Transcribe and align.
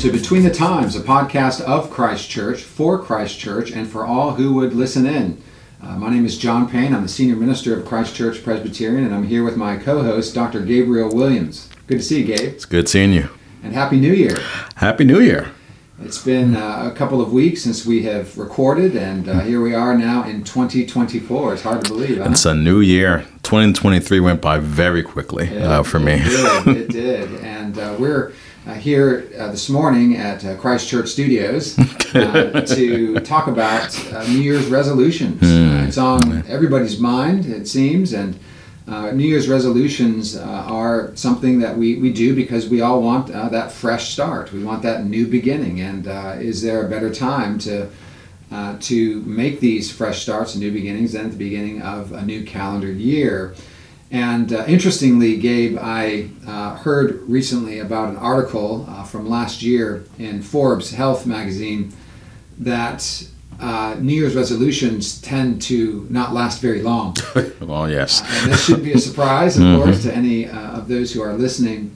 to 0.00 0.10
Between 0.10 0.44
the 0.44 0.50
Times, 0.50 0.96
a 0.96 1.00
podcast 1.00 1.60
of 1.60 1.90
Christ 1.90 2.30
Church, 2.30 2.62
for 2.62 2.98
Christ 2.98 3.38
Church, 3.38 3.70
and 3.70 3.86
for 3.86 4.06
all 4.06 4.32
who 4.32 4.54
would 4.54 4.72
listen 4.72 5.04
in. 5.04 5.42
Uh, 5.82 5.98
my 5.98 6.08
name 6.08 6.24
is 6.24 6.38
John 6.38 6.66
Payne. 6.70 6.94
I'm 6.94 7.02
the 7.02 7.08
senior 7.08 7.36
minister 7.36 7.78
of 7.78 7.84
Christ 7.84 8.14
Church 8.14 8.42
Presbyterian, 8.42 9.04
and 9.04 9.14
I'm 9.14 9.24
here 9.26 9.44
with 9.44 9.58
my 9.58 9.76
co 9.76 10.02
host, 10.02 10.34
Dr. 10.34 10.62
Gabriel 10.62 11.14
Williams. 11.14 11.68
Good 11.86 11.98
to 11.98 12.02
see 12.02 12.22
you, 12.22 12.34
Gabe. 12.34 12.54
It's 12.54 12.64
good 12.64 12.88
seeing 12.88 13.12
you. 13.12 13.28
And 13.62 13.74
Happy 13.74 14.00
New 14.00 14.14
Year. 14.14 14.38
Happy 14.76 15.04
New 15.04 15.20
Year. 15.20 15.52
It's 16.02 16.24
been 16.24 16.56
uh, 16.56 16.90
a 16.90 16.96
couple 16.96 17.20
of 17.20 17.30
weeks 17.30 17.62
since 17.62 17.84
we 17.84 18.02
have 18.04 18.38
recorded, 18.38 18.96
and 18.96 19.28
uh, 19.28 19.40
here 19.40 19.60
we 19.60 19.74
are 19.74 19.94
now 19.94 20.24
in 20.24 20.44
2024. 20.44 21.52
It's 21.52 21.62
hard 21.62 21.84
to 21.84 21.90
believe. 21.90 22.16
Huh? 22.16 22.30
It's 22.30 22.46
a 22.46 22.54
new 22.54 22.80
year. 22.80 23.26
2023 23.42 24.18
went 24.20 24.40
by 24.40 24.60
very 24.60 25.02
quickly 25.02 25.54
uh, 25.58 25.82
for 25.82 25.98
me. 25.98 26.14
It 26.14 26.64
did. 26.64 26.76
it 26.76 26.88
did. 26.90 27.34
And 27.44 27.78
uh, 27.78 27.96
we're 27.98 28.32
uh, 28.66 28.74
here 28.74 29.28
uh, 29.38 29.48
this 29.48 29.68
morning 29.68 30.16
at 30.16 30.44
uh, 30.44 30.56
Christ 30.56 30.88
Church 30.88 31.08
Studios 31.08 31.78
uh, 32.14 32.64
to 32.66 33.20
talk 33.20 33.46
about 33.46 34.12
uh, 34.12 34.26
New 34.28 34.40
Year's 34.40 34.66
resolutions. 34.66 35.42
Uh, 35.42 35.84
it's 35.86 35.98
on 35.98 36.46
everybody's 36.46 36.98
mind, 36.98 37.46
it 37.46 37.66
seems, 37.66 38.12
and 38.12 38.38
uh, 38.90 39.12
New 39.12 39.24
Year's 39.24 39.48
resolutions 39.48 40.36
uh, 40.36 40.42
are 40.42 41.14
something 41.14 41.60
that 41.60 41.76
we, 41.76 41.96
we 41.96 42.12
do 42.12 42.34
because 42.34 42.68
we 42.68 42.80
all 42.80 43.00
want 43.00 43.30
uh, 43.30 43.48
that 43.48 43.70
fresh 43.70 44.10
start. 44.12 44.52
We 44.52 44.64
want 44.64 44.82
that 44.82 45.04
new 45.04 45.28
beginning. 45.28 45.80
And 45.80 46.08
uh, 46.08 46.36
is 46.40 46.60
there 46.60 46.84
a 46.84 46.88
better 46.88 47.12
time 47.14 47.58
to 47.60 47.88
uh, 48.50 48.76
to 48.80 49.20
make 49.20 49.60
these 49.60 49.92
fresh 49.92 50.22
starts 50.22 50.54
and 50.54 50.62
new 50.62 50.72
beginnings 50.72 51.12
than 51.12 51.26
at 51.26 51.30
the 51.30 51.36
beginning 51.36 51.82
of 51.82 52.10
a 52.10 52.22
new 52.22 52.44
calendar 52.44 52.90
year? 52.90 53.54
And 54.10 54.52
uh, 54.52 54.64
interestingly, 54.66 55.36
Gabe, 55.36 55.78
I 55.80 56.30
uh, 56.46 56.76
heard 56.76 57.20
recently 57.28 57.78
about 57.78 58.08
an 58.08 58.16
article 58.16 58.84
uh, 58.88 59.04
from 59.04 59.28
last 59.28 59.62
year 59.62 60.04
in 60.18 60.42
Forbes 60.42 60.90
Health 60.90 61.26
magazine 61.26 61.92
that 62.58 63.24
uh, 63.60 63.96
New 64.00 64.14
Year's 64.14 64.34
resolutions 64.34 65.20
tend 65.20 65.62
to 65.62 66.06
not 66.10 66.32
last 66.32 66.60
very 66.60 66.82
long. 66.82 67.14
well, 67.60 67.88
yes. 67.88 68.22
Uh, 68.22 68.26
and 68.28 68.52
this 68.52 68.64
shouldn't 68.64 68.84
be 68.84 68.92
a 68.92 68.98
surprise, 68.98 69.58
of 69.58 69.62
course, 69.82 70.02
to 70.02 70.14
any 70.14 70.48
uh, 70.48 70.78
of 70.78 70.88
those 70.88 71.12
who 71.12 71.22
are 71.22 71.34
listening. 71.34 71.94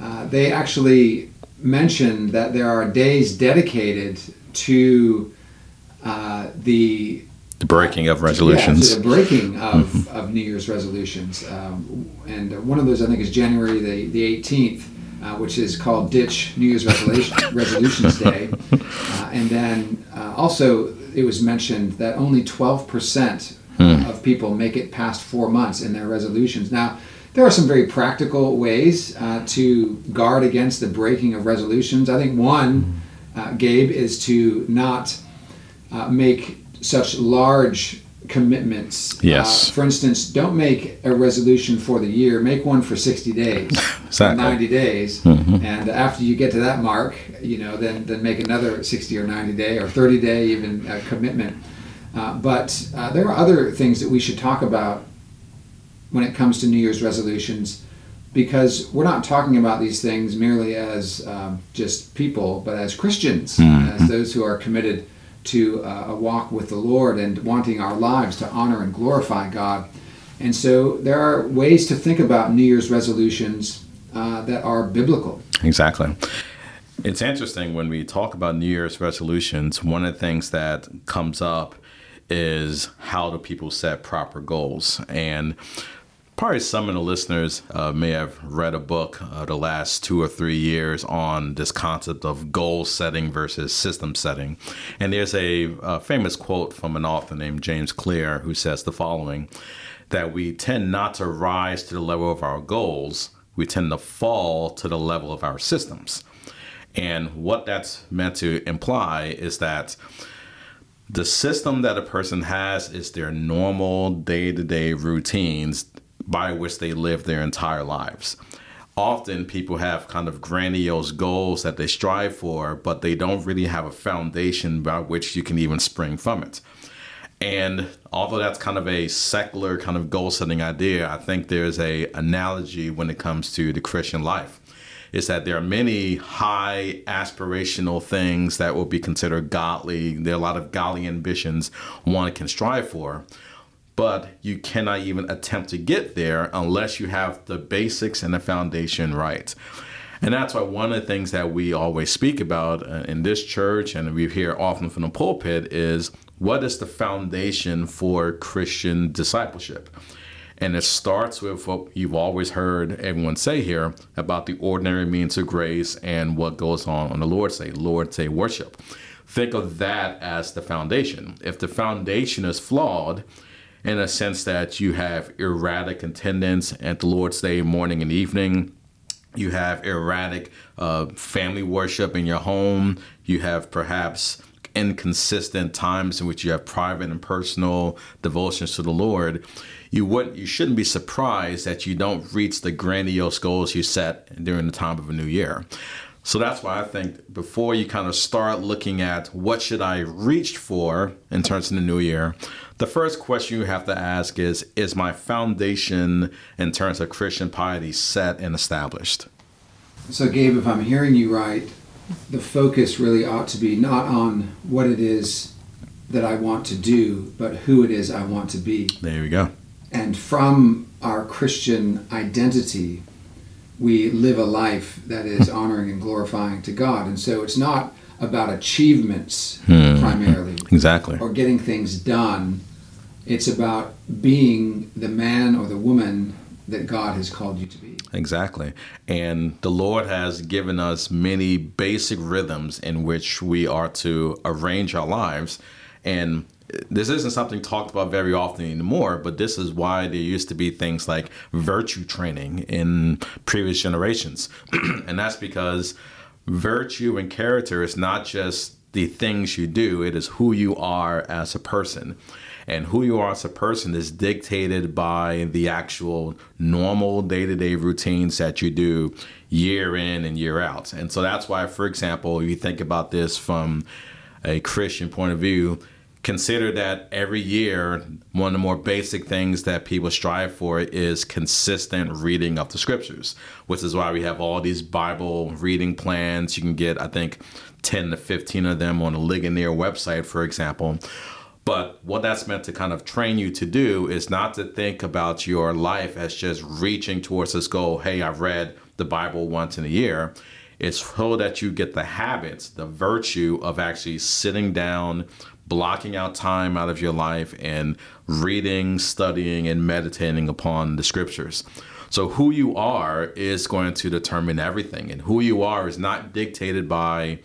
Uh, 0.00 0.26
they 0.26 0.52
actually 0.52 1.30
mention 1.58 2.28
that 2.28 2.52
there 2.54 2.70
are 2.70 2.88
days 2.88 3.36
dedicated 3.36 4.18
to 4.54 5.34
uh, 6.04 6.48
The 6.56 7.24
breaking 7.70 8.08
of 8.08 8.18
yeah, 8.18 8.24
resolutions. 8.24 8.94
to 8.94 9.00
the 9.00 9.08
breaking 9.08 9.58
of, 9.60 10.08
of 10.08 10.32
New 10.34 10.40
Year's 10.40 10.68
resolutions. 10.68 11.48
Um, 11.48 12.10
and 12.26 12.66
one 12.66 12.78
of 12.78 12.86
those, 12.86 13.00
I 13.00 13.06
think, 13.06 13.20
is 13.20 13.30
January 13.30 13.80
the, 13.80 14.06
the 14.08 14.42
18th, 14.42 14.82
uh, 15.22 15.36
which 15.36 15.56
is 15.58 15.76
called 15.76 16.10
Ditch 16.10 16.56
New 16.56 16.66
Year's 16.66 16.84
Resolution, 16.84 17.36
Resolutions 17.54 18.18
Day. 18.18 18.50
Uh, 19.12 19.28
and 19.32 19.50
then 19.50 20.04
uh, 20.14 20.32
also, 20.36 20.94
it 21.14 21.24
was 21.24 21.42
mentioned 21.42 21.92
that 21.94 22.16
only 22.16 22.42
12% 22.42 23.56
of 24.08 24.22
people 24.22 24.54
make 24.54 24.76
it 24.76 24.92
past 24.92 25.22
four 25.22 25.48
months 25.48 25.82
in 25.82 25.92
their 25.92 26.06
resolutions. 26.06 26.70
Now, 26.70 26.98
there 27.34 27.44
are 27.44 27.50
some 27.50 27.66
very 27.66 27.86
practical 27.86 28.56
ways 28.56 29.16
uh, 29.16 29.44
to 29.48 29.96
guard 30.12 30.42
against 30.42 30.80
the 30.80 30.86
breaking 30.88 31.34
of 31.34 31.46
resolutions. 31.46 32.10
I 32.10 32.18
think 32.18 32.38
one, 32.38 33.00
uh, 33.36 33.52
Gabe, 33.52 33.90
is 33.90 34.24
to 34.26 34.66
not 34.68 35.16
uh, 35.92 36.08
make 36.08 36.59
such 36.80 37.18
large 37.18 38.02
commitments. 38.28 39.22
Yes. 39.22 39.68
Uh, 39.68 39.72
for 39.72 39.84
instance, 39.84 40.26
don't 40.26 40.56
make 40.56 40.98
a 41.04 41.14
resolution 41.14 41.78
for 41.78 41.98
the 41.98 42.06
year. 42.06 42.40
Make 42.40 42.64
one 42.64 42.80
for 42.80 42.96
60 42.96 43.32
days, 43.32 43.70
Exactly. 44.06 44.42
90 44.42 44.68
days, 44.68 45.24
and 45.24 45.88
after 45.90 46.22
you 46.22 46.36
get 46.36 46.52
to 46.52 46.60
that 46.60 46.82
mark, 46.82 47.14
you 47.42 47.58
know, 47.58 47.76
then 47.76 48.04
then 48.04 48.22
make 48.22 48.38
another 48.40 48.82
60 48.82 49.18
or 49.18 49.26
90 49.26 49.52
day 49.54 49.78
or 49.78 49.88
30 49.88 50.20
day 50.20 50.46
even 50.46 50.86
uh, 50.88 51.00
commitment. 51.08 51.56
Uh, 52.14 52.34
but 52.38 52.88
uh, 52.96 53.12
there 53.12 53.28
are 53.28 53.36
other 53.36 53.70
things 53.70 54.00
that 54.00 54.08
we 54.08 54.18
should 54.18 54.38
talk 54.38 54.62
about 54.62 55.04
when 56.10 56.24
it 56.24 56.34
comes 56.34 56.60
to 56.60 56.66
New 56.66 56.76
Year's 56.76 57.02
resolutions 57.02 57.84
because 58.32 58.90
we're 58.92 59.04
not 59.04 59.22
talking 59.24 59.56
about 59.56 59.80
these 59.80 60.02
things 60.02 60.36
merely 60.36 60.74
as 60.76 61.26
um, 61.26 61.60
just 61.72 62.14
people, 62.14 62.60
but 62.60 62.76
as 62.76 62.94
Christians, 62.94 63.58
as 63.60 64.08
those 64.08 64.32
who 64.32 64.44
are 64.44 64.56
committed 64.56 65.06
to 65.44 65.84
uh, 65.84 66.06
a 66.08 66.16
walk 66.16 66.52
with 66.52 66.68
the 66.68 66.76
Lord 66.76 67.18
and 67.18 67.38
wanting 67.44 67.80
our 67.80 67.94
lives 67.94 68.36
to 68.38 68.48
honor 68.50 68.82
and 68.82 68.92
glorify 68.92 69.48
God. 69.50 69.88
And 70.38 70.54
so 70.54 70.96
there 70.98 71.20
are 71.20 71.46
ways 71.48 71.86
to 71.88 71.94
think 71.94 72.18
about 72.18 72.52
New 72.52 72.62
Year's 72.62 72.90
resolutions 72.90 73.84
uh, 74.14 74.42
that 74.42 74.62
are 74.64 74.84
biblical. 74.84 75.42
Exactly. 75.62 76.14
It's 77.04 77.22
interesting 77.22 77.74
when 77.74 77.88
we 77.88 78.04
talk 78.04 78.34
about 78.34 78.56
New 78.56 78.66
Year's 78.66 79.00
resolutions, 79.00 79.82
one 79.82 80.04
of 80.04 80.14
the 80.14 80.20
things 80.20 80.50
that 80.50 80.88
comes 81.06 81.40
up 81.40 81.74
is 82.28 82.90
how 82.98 83.30
do 83.30 83.38
people 83.38 83.70
set 83.70 84.02
proper 84.02 84.40
goals? 84.40 85.00
And 85.08 85.56
probably 86.40 86.58
some 86.58 86.88
of 86.88 86.94
the 86.94 87.00
listeners 87.02 87.60
uh, 87.72 87.92
may 87.92 88.12
have 88.12 88.42
read 88.42 88.72
a 88.72 88.78
book 88.78 89.20
uh, 89.20 89.44
the 89.44 89.54
last 89.54 90.02
two 90.02 90.22
or 90.22 90.26
three 90.26 90.56
years 90.56 91.04
on 91.04 91.52
this 91.56 91.70
concept 91.70 92.24
of 92.24 92.50
goal 92.50 92.82
setting 92.82 93.30
versus 93.30 93.74
system 93.74 94.14
setting. 94.14 94.56
And 94.98 95.12
there's 95.12 95.34
a, 95.34 95.74
uh 95.82 95.98
famous 95.98 96.36
quote 96.36 96.72
from 96.72 96.96
an 96.96 97.04
author 97.04 97.34
named 97.34 97.60
James 97.60 97.92
Clear 97.92 98.38
who 98.38 98.54
says 98.54 98.84
the 98.84 98.90
following 98.90 99.50
that 100.08 100.32
we 100.32 100.54
tend 100.54 100.90
not 100.90 101.12
to 101.12 101.26
rise 101.26 101.82
to 101.82 101.92
the 101.92 102.00
level 102.00 102.32
of 102.32 102.42
our 102.42 102.58
goals, 102.58 103.28
we 103.54 103.66
tend 103.66 103.90
to 103.90 103.98
fall 103.98 104.70
to 104.70 104.88
the 104.88 104.98
level 104.98 105.34
of 105.34 105.44
our 105.44 105.58
systems. 105.58 106.24
And 106.94 107.34
what 107.34 107.66
that's 107.66 108.06
meant 108.10 108.36
to 108.36 108.66
imply 108.66 109.24
is 109.26 109.58
that 109.58 109.94
the 111.12 111.24
system 111.24 111.82
that 111.82 111.98
a 111.98 112.02
person 112.02 112.42
has 112.42 112.92
is 112.92 113.10
their 113.10 113.32
normal 113.32 114.10
day 114.10 114.52
to 114.52 114.62
day 114.62 114.92
routines 114.92 115.86
by 116.30 116.52
which 116.52 116.78
they 116.78 116.94
live 116.94 117.24
their 117.24 117.42
entire 117.42 117.82
lives. 117.82 118.36
Often 118.96 119.46
people 119.46 119.78
have 119.78 120.08
kind 120.08 120.28
of 120.28 120.40
grandiose 120.40 121.10
goals 121.10 121.62
that 121.62 121.76
they 121.76 121.86
strive 121.86 122.36
for, 122.36 122.74
but 122.74 123.02
they 123.02 123.14
don't 123.14 123.44
really 123.44 123.66
have 123.66 123.84
a 123.84 123.90
foundation 123.90 124.82
by 124.82 125.00
which 125.00 125.34
you 125.34 125.42
can 125.42 125.58
even 125.58 125.78
spring 125.78 126.16
from 126.16 126.42
it. 126.42 126.60
And 127.40 127.86
although 128.12 128.38
that's 128.38 128.58
kind 128.58 128.76
of 128.76 128.86
a 128.86 129.08
secular 129.08 129.78
kind 129.78 129.96
of 129.96 130.10
goal 130.10 130.30
setting 130.30 130.60
idea, 130.60 131.08
I 131.08 131.16
think 131.16 131.48
there's 131.48 131.78
a 131.78 132.10
analogy 132.12 132.90
when 132.90 133.08
it 133.08 133.18
comes 133.18 133.52
to 133.54 133.72
the 133.72 133.80
Christian 133.80 134.22
life. 134.22 134.60
Is 135.12 135.26
that 135.26 135.44
there 135.44 135.56
are 135.56 135.62
many 135.62 136.16
high 136.16 137.02
aspirational 137.06 138.00
things 138.00 138.58
that 138.58 138.76
will 138.76 138.84
be 138.84 139.00
considered 139.00 139.50
godly. 139.50 140.14
There 140.14 140.34
are 140.34 140.36
a 140.36 140.40
lot 140.40 140.56
of 140.56 140.70
godly 140.70 141.06
ambitions 141.06 141.70
one 142.04 142.30
can 142.32 142.46
strive 142.46 142.88
for, 142.88 143.24
but 143.96 144.28
you 144.40 144.58
cannot 144.58 145.00
even 145.00 145.30
attempt 145.30 145.70
to 145.70 145.78
get 145.78 146.14
there 146.14 146.50
unless 146.52 147.00
you 147.00 147.08
have 147.08 147.44
the 147.46 147.58
basics 147.58 148.22
and 148.22 148.32
the 148.32 148.40
foundation 148.40 149.14
right. 149.14 149.54
And 150.22 150.34
that's 150.34 150.52
why 150.52 150.62
one 150.62 150.92
of 150.92 151.00
the 151.00 151.06
things 151.06 151.30
that 151.30 151.52
we 151.52 151.72
always 151.72 152.10
speak 152.10 152.40
about 152.40 152.86
uh, 152.86 153.04
in 153.08 153.22
this 153.22 153.44
church 153.44 153.94
and 153.94 154.14
we 154.14 154.28
hear 154.28 154.54
often 154.58 154.90
from 154.90 155.02
the 155.02 155.08
pulpit 155.08 155.72
is 155.72 156.10
what 156.38 156.62
is 156.62 156.78
the 156.78 156.86
foundation 156.86 157.86
for 157.86 158.32
Christian 158.32 159.12
discipleship? 159.12 159.88
And 160.58 160.76
it 160.76 160.82
starts 160.82 161.40
with 161.40 161.66
what 161.66 161.96
you've 161.96 162.14
always 162.14 162.50
heard 162.50 163.00
everyone 163.00 163.36
say 163.36 163.62
here 163.62 163.94
about 164.16 164.44
the 164.44 164.58
ordinary 164.58 165.06
means 165.06 165.38
of 165.38 165.46
grace 165.46 165.96
and 165.96 166.36
what 166.36 166.58
goes 166.58 166.86
on 166.86 167.10
on 167.10 167.20
the 167.20 167.26
Lord's 167.26 167.58
Day, 167.58 167.70
Lord's 167.70 168.16
Day 168.16 168.28
worship. 168.28 168.76
Think 169.26 169.54
of 169.54 169.78
that 169.78 170.20
as 170.20 170.52
the 170.52 170.60
foundation. 170.60 171.36
If 171.40 171.58
the 171.58 171.68
foundation 171.68 172.44
is 172.44 172.60
flawed, 172.60 173.24
in 173.84 173.98
a 173.98 174.08
sense 174.08 174.44
that 174.44 174.80
you 174.80 174.92
have 174.92 175.32
erratic 175.38 176.02
attendance 176.02 176.74
at 176.80 177.00
the 177.00 177.06
Lord's 177.06 177.40
Day 177.40 177.62
morning 177.62 178.02
and 178.02 178.12
evening, 178.12 178.72
you 179.34 179.50
have 179.50 179.84
erratic 179.84 180.50
uh, 180.76 181.06
family 181.06 181.62
worship 181.62 182.16
in 182.16 182.26
your 182.26 182.38
home. 182.38 182.98
You 183.24 183.40
have 183.40 183.70
perhaps 183.70 184.42
inconsistent 184.74 185.74
times 185.74 186.20
in 186.20 186.26
which 186.26 186.44
you 186.44 186.50
have 186.52 186.64
private 186.64 187.10
and 187.10 187.20
personal 187.20 187.96
devotions 188.22 188.74
to 188.76 188.82
the 188.82 188.90
Lord. 188.90 189.44
You 189.90 190.04
wouldn't, 190.04 190.36
you 190.36 190.46
shouldn't 190.46 190.76
be 190.76 190.84
surprised 190.84 191.64
that 191.64 191.86
you 191.86 191.94
don't 191.94 192.32
reach 192.32 192.60
the 192.60 192.70
grandiose 192.70 193.38
goals 193.38 193.74
you 193.74 193.82
set 193.82 194.42
during 194.42 194.66
the 194.66 194.72
time 194.72 194.98
of 194.98 195.10
a 195.10 195.12
new 195.12 195.24
year. 195.24 195.64
So 196.22 196.38
that's 196.38 196.62
why 196.62 196.80
I 196.80 196.84
think 196.84 197.32
before 197.32 197.74
you 197.74 197.86
kind 197.86 198.06
of 198.06 198.14
start 198.14 198.60
looking 198.60 199.00
at 199.00 199.28
what 199.28 199.62
should 199.62 199.80
I 199.80 200.00
reach 200.00 200.58
for 200.58 201.12
in 201.30 201.42
terms 201.42 201.70
of 201.70 201.76
the 201.76 201.82
new 201.82 201.98
year, 201.98 202.36
the 202.80 202.86
first 202.86 203.20
question 203.20 203.58
you 203.58 203.66
have 203.66 203.84
to 203.84 203.96
ask 203.96 204.38
is 204.38 204.66
Is 204.74 204.96
my 204.96 205.12
foundation 205.12 206.32
in 206.58 206.72
terms 206.72 206.98
of 206.98 207.10
Christian 207.10 207.50
piety 207.50 207.92
set 207.92 208.40
and 208.40 208.54
established? 208.54 209.28
So, 210.08 210.28
Gabe, 210.28 210.56
if 210.56 210.66
I'm 210.66 210.82
hearing 210.82 211.14
you 211.14 211.32
right, 211.32 211.70
the 212.30 212.40
focus 212.40 212.98
really 212.98 213.24
ought 213.24 213.46
to 213.48 213.58
be 213.58 213.76
not 213.76 214.06
on 214.06 214.56
what 214.62 214.86
it 214.86 214.98
is 214.98 215.52
that 216.08 216.24
I 216.24 216.34
want 216.36 216.66
to 216.66 216.74
do, 216.74 217.32
but 217.38 217.54
who 217.54 217.84
it 217.84 217.90
is 217.90 218.10
I 218.10 218.24
want 218.24 218.50
to 218.50 218.58
be. 218.58 218.88
There 219.00 219.22
we 219.22 219.28
go. 219.28 219.50
And 219.92 220.16
from 220.16 220.88
our 221.02 221.24
Christian 221.26 222.08
identity, 222.10 223.02
we 223.78 224.10
live 224.10 224.38
a 224.38 224.44
life 224.44 225.00
that 225.06 225.26
is 225.26 225.50
hmm. 225.50 225.56
honoring 225.56 225.90
and 225.90 226.00
glorifying 226.00 226.62
to 226.62 226.72
God. 226.72 227.06
And 227.06 227.20
so 227.20 227.42
it's 227.42 227.58
not 227.58 227.94
about 228.18 228.50
achievements 228.50 229.60
hmm. 229.66 230.00
primarily 230.00 230.56
Exactly. 230.72 231.18
or 231.18 231.30
getting 231.30 231.58
things 231.58 231.98
done. 231.98 232.60
It's 233.30 233.46
about 233.46 233.94
being 234.20 234.90
the 234.96 235.08
man 235.08 235.54
or 235.54 235.66
the 235.66 235.76
woman 235.76 236.34
that 236.66 236.88
God 236.88 237.14
has 237.14 237.30
called 237.30 237.60
you 237.60 237.66
to 237.66 237.78
be. 237.78 237.96
Exactly. 238.12 238.72
And 239.06 239.56
the 239.60 239.70
Lord 239.70 240.06
has 240.06 240.42
given 240.42 240.80
us 240.80 241.12
many 241.12 241.56
basic 241.56 242.18
rhythms 242.20 242.80
in 242.80 243.04
which 243.04 243.40
we 243.40 243.68
are 243.68 243.88
to 243.88 244.36
arrange 244.44 244.96
our 244.96 245.06
lives. 245.06 245.60
And 246.04 246.44
this 246.90 247.08
isn't 247.08 247.30
something 247.30 247.62
talked 247.62 247.92
about 247.92 248.10
very 248.10 248.34
often 248.34 248.64
anymore, 248.64 249.16
but 249.16 249.38
this 249.38 249.58
is 249.58 249.72
why 249.72 250.08
there 250.08 250.16
used 250.16 250.48
to 250.48 250.56
be 250.56 250.72
things 250.72 251.06
like 251.06 251.30
virtue 251.52 252.04
training 252.04 252.64
in 252.68 253.18
previous 253.46 253.80
generations. 253.80 254.48
and 254.72 255.16
that's 255.16 255.36
because 255.36 255.94
virtue 256.48 257.16
and 257.16 257.30
character 257.30 257.84
is 257.84 257.96
not 257.96 258.26
just 258.26 258.74
the 258.92 259.06
things 259.06 259.56
you 259.56 259.68
do, 259.68 260.02
it 260.02 260.16
is 260.16 260.26
who 260.26 260.50
you 260.50 260.74
are 260.74 261.20
as 261.28 261.54
a 261.54 261.60
person. 261.60 262.16
And 262.70 262.86
who 262.86 263.02
you 263.02 263.18
are 263.18 263.32
as 263.32 263.44
a 263.44 263.48
person 263.48 263.96
is 263.96 264.12
dictated 264.12 264.94
by 264.94 265.48
the 265.50 265.68
actual 265.68 266.36
normal 266.56 267.20
day 267.20 267.44
to 267.44 267.56
day 267.56 267.74
routines 267.74 268.38
that 268.38 268.62
you 268.62 268.70
do 268.70 269.12
year 269.48 269.96
in 269.96 270.24
and 270.24 270.38
year 270.38 270.60
out. 270.60 270.92
And 270.92 271.10
so 271.10 271.20
that's 271.20 271.48
why, 271.48 271.66
for 271.66 271.84
example, 271.84 272.38
if 272.38 272.48
you 272.48 272.54
think 272.54 272.80
about 272.80 273.10
this 273.10 273.36
from 273.36 273.82
a 274.44 274.60
Christian 274.60 275.08
point 275.08 275.32
of 275.32 275.40
view, 275.40 275.80
consider 276.22 276.70
that 276.70 277.08
every 277.10 277.40
year, 277.40 278.06
one 278.30 278.46
of 278.46 278.52
the 278.52 278.60
more 278.60 278.76
basic 278.76 279.26
things 279.26 279.64
that 279.64 279.84
people 279.84 280.08
strive 280.08 280.54
for 280.54 280.78
is 280.78 281.24
consistent 281.24 282.12
reading 282.12 282.56
of 282.56 282.68
the 282.68 282.78
scriptures, 282.78 283.34
which 283.66 283.82
is 283.82 283.96
why 283.96 284.12
we 284.12 284.22
have 284.22 284.40
all 284.40 284.60
these 284.60 284.80
Bible 284.80 285.50
reading 285.56 285.96
plans. 285.96 286.56
You 286.56 286.62
can 286.62 286.76
get, 286.76 287.00
I 287.02 287.08
think, 287.08 287.40
10 287.82 288.10
to 288.10 288.16
15 288.16 288.64
of 288.64 288.78
them 288.78 289.02
on 289.02 289.14
the 289.14 289.18
Ligonier 289.18 289.70
website, 289.70 290.24
for 290.24 290.44
example. 290.44 291.00
But 291.70 292.04
what 292.04 292.22
that's 292.22 292.48
meant 292.48 292.64
to 292.64 292.72
kind 292.72 292.92
of 292.92 293.04
train 293.04 293.38
you 293.38 293.52
to 293.52 293.64
do 293.64 294.08
is 294.08 294.28
not 294.28 294.54
to 294.54 294.64
think 294.64 295.04
about 295.04 295.46
your 295.46 295.72
life 295.72 296.16
as 296.16 296.34
just 296.34 296.64
reaching 296.64 297.22
towards 297.22 297.52
this 297.52 297.68
goal. 297.68 297.98
Hey, 297.98 298.22
I've 298.22 298.40
read 298.40 298.74
the 298.96 299.04
Bible 299.04 299.46
once 299.46 299.78
in 299.78 299.84
a 299.84 299.86
year. 299.86 300.34
It's 300.80 300.98
so 300.98 301.36
that 301.36 301.62
you 301.62 301.70
get 301.70 301.94
the 301.94 302.02
habits, 302.02 302.70
the 302.70 302.86
virtue 302.86 303.60
of 303.62 303.78
actually 303.78 304.18
sitting 304.18 304.72
down, 304.72 305.26
blocking 305.68 306.16
out 306.16 306.34
time 306.34 306.76
out 306.76 306.88
of 306.88 307.00
your 307.00 307.12
life, 307.12 307.54
and 307.60 307.96
reading, 308.26 308.98
studying, 308.98 309.68
and 309.68 309.86
meditating 309.86 310.48
upon 310.48 310.96
the 310.96 311.04
scriptures. 311.04 311.62
So, 312.08 312.30
who 312.30 312.50
you 312.50 312.74
are 312.74 313.26
is 313.36 313.68
going 313.68 313.94
to 313.94 314.10
determine 314.10 314.58
everything. 314.58 315.08
And 315.12 315.22
who 315.22 315.38
you 315.38 315.62
are 315.62 315.86
is 315.86 316.00
not 316.00 316.32
dictated 316.32 316.88
by 316.88 317.38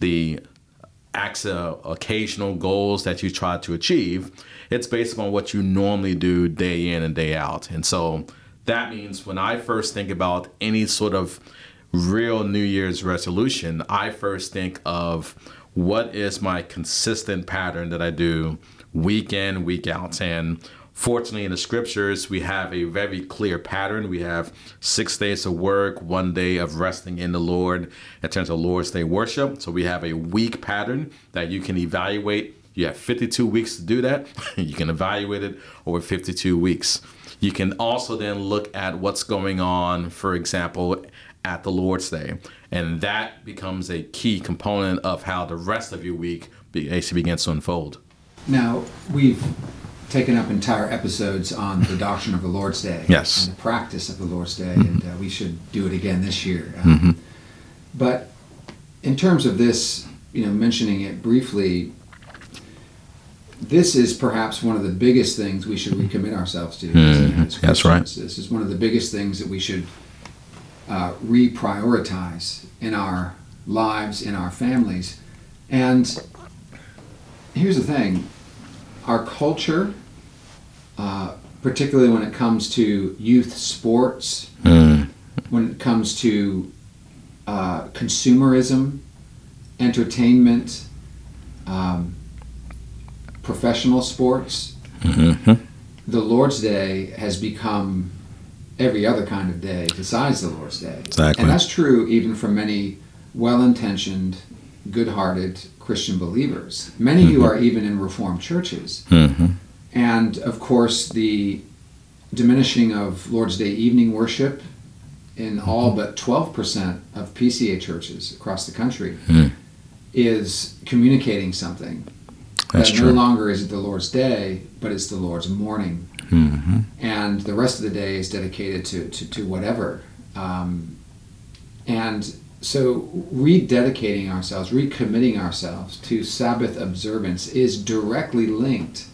the 0.00 0.40
occasional 1.14 2.54
goals 2.54 3.04
that 3.04 3.22
you 3.22 3.30
try 3.30 3.58
to 3.58 3.74
achieve. 3.74 4.30
It's 4.70 4.86
based 4.86 5.18
on 5.18 5.32
what 5.32 5.54
you 5.54 5.62
normally 5.62 6.14
do 6.14 6.48
day 6.48 6.88
in 6.88 7.02
and 7.02 7.14
day 7.14 7.34
out. 7.34 7.70
And 7.70 7.84
so 7.84 8.26
that 8.66 8.90
means 8.90 9.26
when 9.26 9.38
I 9.38 9.58
first 9.58 9.94
think 9.94 10.10
about 10.10 10.48
any 10.60 10.86
sort 10.86 11.14
of 11.14 11.40
real 11.92 12.44
New 12.44 12.58
Year's 12.62 13.02
resolution, 13.02 13.82
I 13.88 14.10
first 14.10 14.52
think 14.52 14.80
of 14.84 15.34
what 15.74 16.14
is 16.14 16.42
my 16.42 16.62
consistent 16.62 17.46
pattern 17.46 17.90
that 17.90 18.02
I 18.02 18.10
do 18.10 18.58
week 18.92 19.32
in, 19.32 19.64
week 19.64 19.86
out. 19.86 20.20
And 20.20 20.58
fortunately, 20.98 21.44
in 21.44 21.52
the 21.52 21.56
scriptures, 21.56 22.28
we 22.28 22.40
have 22.40 22.74
a 22.74 22.82
very 22.82 23.24
clear 23.24 23.56
pattern. 23.56 24.08
We 24.08 24.20
have 24.22 24.52
six 24.80 25.16
days 25.16 25.46
of 25.46 25.52
work, 25.52 26.02
one 26.02 26.34
day 26.34 26.56
of 26.56 26.80
resting 26.80 27.18
in 27.18 27.30
the 27.30 27.38
Lord 27.38 27.92
in 28.20 28.28
terms 28.30 28.50
of 28.50 28.58
Lord's 28.58 28.90
Day 28.90 29.04
worship. 29.04 29.62
So 29.62 29.70
we 29.70 29.84
have 29.84 30.02
a 30.02 30.14
week 30.14 30.60
pattern 30.60 31.12
that 31.32 31.50
you 31.50 31.60
can 31.60 31.78
evaluate. 31.78 32.56
You 32.74 32.86
have 32.86 32.96
52 32.96 33.46
weeks 33.46 33.76
to 33.76 33.82
do 33.82 34.02
that. 34.02 34.26
you 34.56 34.74
can 34.74 34.90
evaluate 34.90 35.44
it 35.44 35.60
over 35.86 36.00
52 36.00 36.58
weeks. 36.58 37.00
You 37.38 37.52
can 37.52 37.74
also 37.74 38.16
then 38.16 38.40
look 38.40 38.74
at 38.76 38.98
what's 38.98 39.22
going 39.22 39.60
on, 39.60 40.10
for 40.10 40.34
example, 40.34 41.06
at 41.44 41.62
the 41.62 41.70
Lord's 41.70 42.10
Day. 42.10 42.38
And 42.72 43.00
that 43.02 43.44
becomes 43.44 43.88
a 43.88 44.02
key 44.02 44.40
component 44.40 44.98
of 45.04 45.22
how 45.22 45.44
the 45.44 45.56
rest 45.56 45.92
of 45.92 46.04
your 46.04 46.16
week 46.16 46.48
actually 46.74 47.22
begins 47.22 47.44
to 47.44 47.52
unfold. 47.52 47.98
Now, 48.48 48.82
we've 49.12 49.40
taken 50.10 50.36
up 50.36 50.48
entire 50.50 50.90
episodes 50.90 51.52
on 51.52 51.82
the 51.84 51.96
doctrine 51.96 52.34
of 52.34 52.42
the 52.42 52.48
Lord's 52.48 52.82
Day 52.82 53.04
Yes. 53.08 53.46
and 53.46 53.56
the 53.56 53.60
practice 53.60 54.08
of 54.08 54.18
the 54.18 54.24
Lord's 54.24 54.56
Day, 54.56 54.72
and 54.74 55.02
uh, 55.02 55.08
we 55.20 55.28
should 55.28 55.58
do 55.72 55.86
it 55.86 55.92
again 55.92 56.24
this 56.24 56.46
year. 56.46 56.72
Um, 56.82 57.16
But 57.94 58.30
in 59.02 59.16
terms 59.16 59.44
of 59.46 59.58
this, 59.58 60.06
you 60.32 60.46
know, 60.46 60.52
mentioning 60.52 61.00
it 61.02 61.22
briefly, 61.22 61.92
this 63.60 63.94
is 63.96 64.12
perhaps 64.14 64.62
one 64.62 64.76
of 64.76 64.82
the 64.82 64.88
biggest 64.90 65.36
things 65.36 65.66
we 65.66 65.76
should 65.76 65.94
recommit 65.94 66.32
ourselves 66.36 66.76
to. 66.78 66.90
as- 66.92 67.54
as 67.56 67.60
That's 67.60 67.84
right. 67.84 68.02
This 68.02 68.38
is 68.38 68.50
one 68.50 68.62
of 68.62 68.68
the 68.68 68.76
biggest 68.76 69.10
things 69.12 69.38
that 69.40 69.48
we 69.48 69.58
should 69.58 69.84
uh, 70.88 71.12
reprioritize 71.26 72.64
in 72.80 72.94
our 72.94 73.34
lives, 73.66 74.22
in 74.22 74.34
our 74.34 74.50
families. 74.50 75.18
And 75.68 76.22
here's 77.54 77.76
the 77.76 77.82
thing 77.82 78.26
our 79.08 79.24
culture, 79.24 79.92
uh, 80.98 81.34
particularly 81.62 82.10
when 82.10 82.22
it 82.22 82.32
comes 82.32 82.70
to 82.74 83.16
youth 83.18 83.56
sports, 83.56 84.50
when 85.50 85.70
it 85.70 85.80
comes 85.80 86.20
to 86.20 86.70
uh, 87.46 87.88
consumerism, 87.88 88.98
entertainment, 89.80 90.84
um, 91.66 92.14
professional 93.42 94.02
sports, 94.02 94.76
the 96.06 96.20
Lord's 96.20 96.60
Day 96.60 97.06
has 97.12 97.40
become 97.40 98.10
every 98.78 99.06
other 99.06 99.26
kind 99.26 99.50
of 99.50 99.60
day 99.60 99.86
besides 99.96 100.42
the 100.42 100.48
Lord's 100.48 100.80
Day. 100.80 101.00
Exactly. 101.06 101.42
And 101.42 101.50
that's 101.50 101.66
true 101.66 102.06
even 102.08 102.34
for 102.34 102.48
many 102.48 102.98
well 103.34 103.62
intentioned, 103.62 104.42
good 104.90 105.08
hearted 105.08 105.60
Christian 105.88 106.18
believers, 106.18 106.90
many 106.98 107.24
who 107.24 107.42
are 107.42 107.56
even 107.56 107.82
in 107.82 107.98
Reformed 107.98 108.42
churches. 108.42 109.06
And 109.94 110.36
of 110.36 110.60
course, 110.60 111.08
the 111.08 111.62
diminishing 112.34 112.92
of 112.92 113.32
Lord's 113.32 113.56
Day 113.56 113.70
evening 113.70 114.12
worship 114.12 114.60
in 115.34 115.58
all 115.58 115.96
but 115.96 116.14
12% 116.14 117.00
of 117.14 117.32
PCA 117.32 117.80
churches 117.80 118.36
across 118.36 118.66
the 118.66 118.72
country 118.72 119.16
is 120.12 120.78
communicating 120.84 121.54
something. 121.54 122.06
That's 122.74 122.90
that 122.90 122.96
true. 122.98 123.06
no 123.06 123.12
longer 123.14 123.48
is 123.48 123.64
it 123.64 123.68
the 123.68 123.78
Lord's 123.78 124.10
Day, 124.10 124.64
but 124.82 124.92
it's 124.92 125.06
the 125.06 125.16
Lord's 125.16 125.48
morning. 125.48 126.06
Mm-hmm. 126.24 126.80
And 127.00 127.40
the 127.40 127.54
rest 127.54 127.78
of 127.78 127.84
the 127.84 127.94
day 127.98 128.16
is 128.16 128.28
dedicated 128.28 128.84
to, 128.84 129.08
to, 129.08 129.30
to 129.30 129.46
whatever. 129.46 130.02
Um, 130.36 130.98
and 131.86 132.36
so 132.60 133.02
rededicating 133.32 134.28
ourselves, 134.30 134.70
recommitting 134.70 135.38
ourselves 135.38 135.96
to 135.98 136.24
Sabbath 136.24 136.76
observance 136.80 137.48
is 137.48 137.82
directly 137.82 138.46
linked 138.46 139.06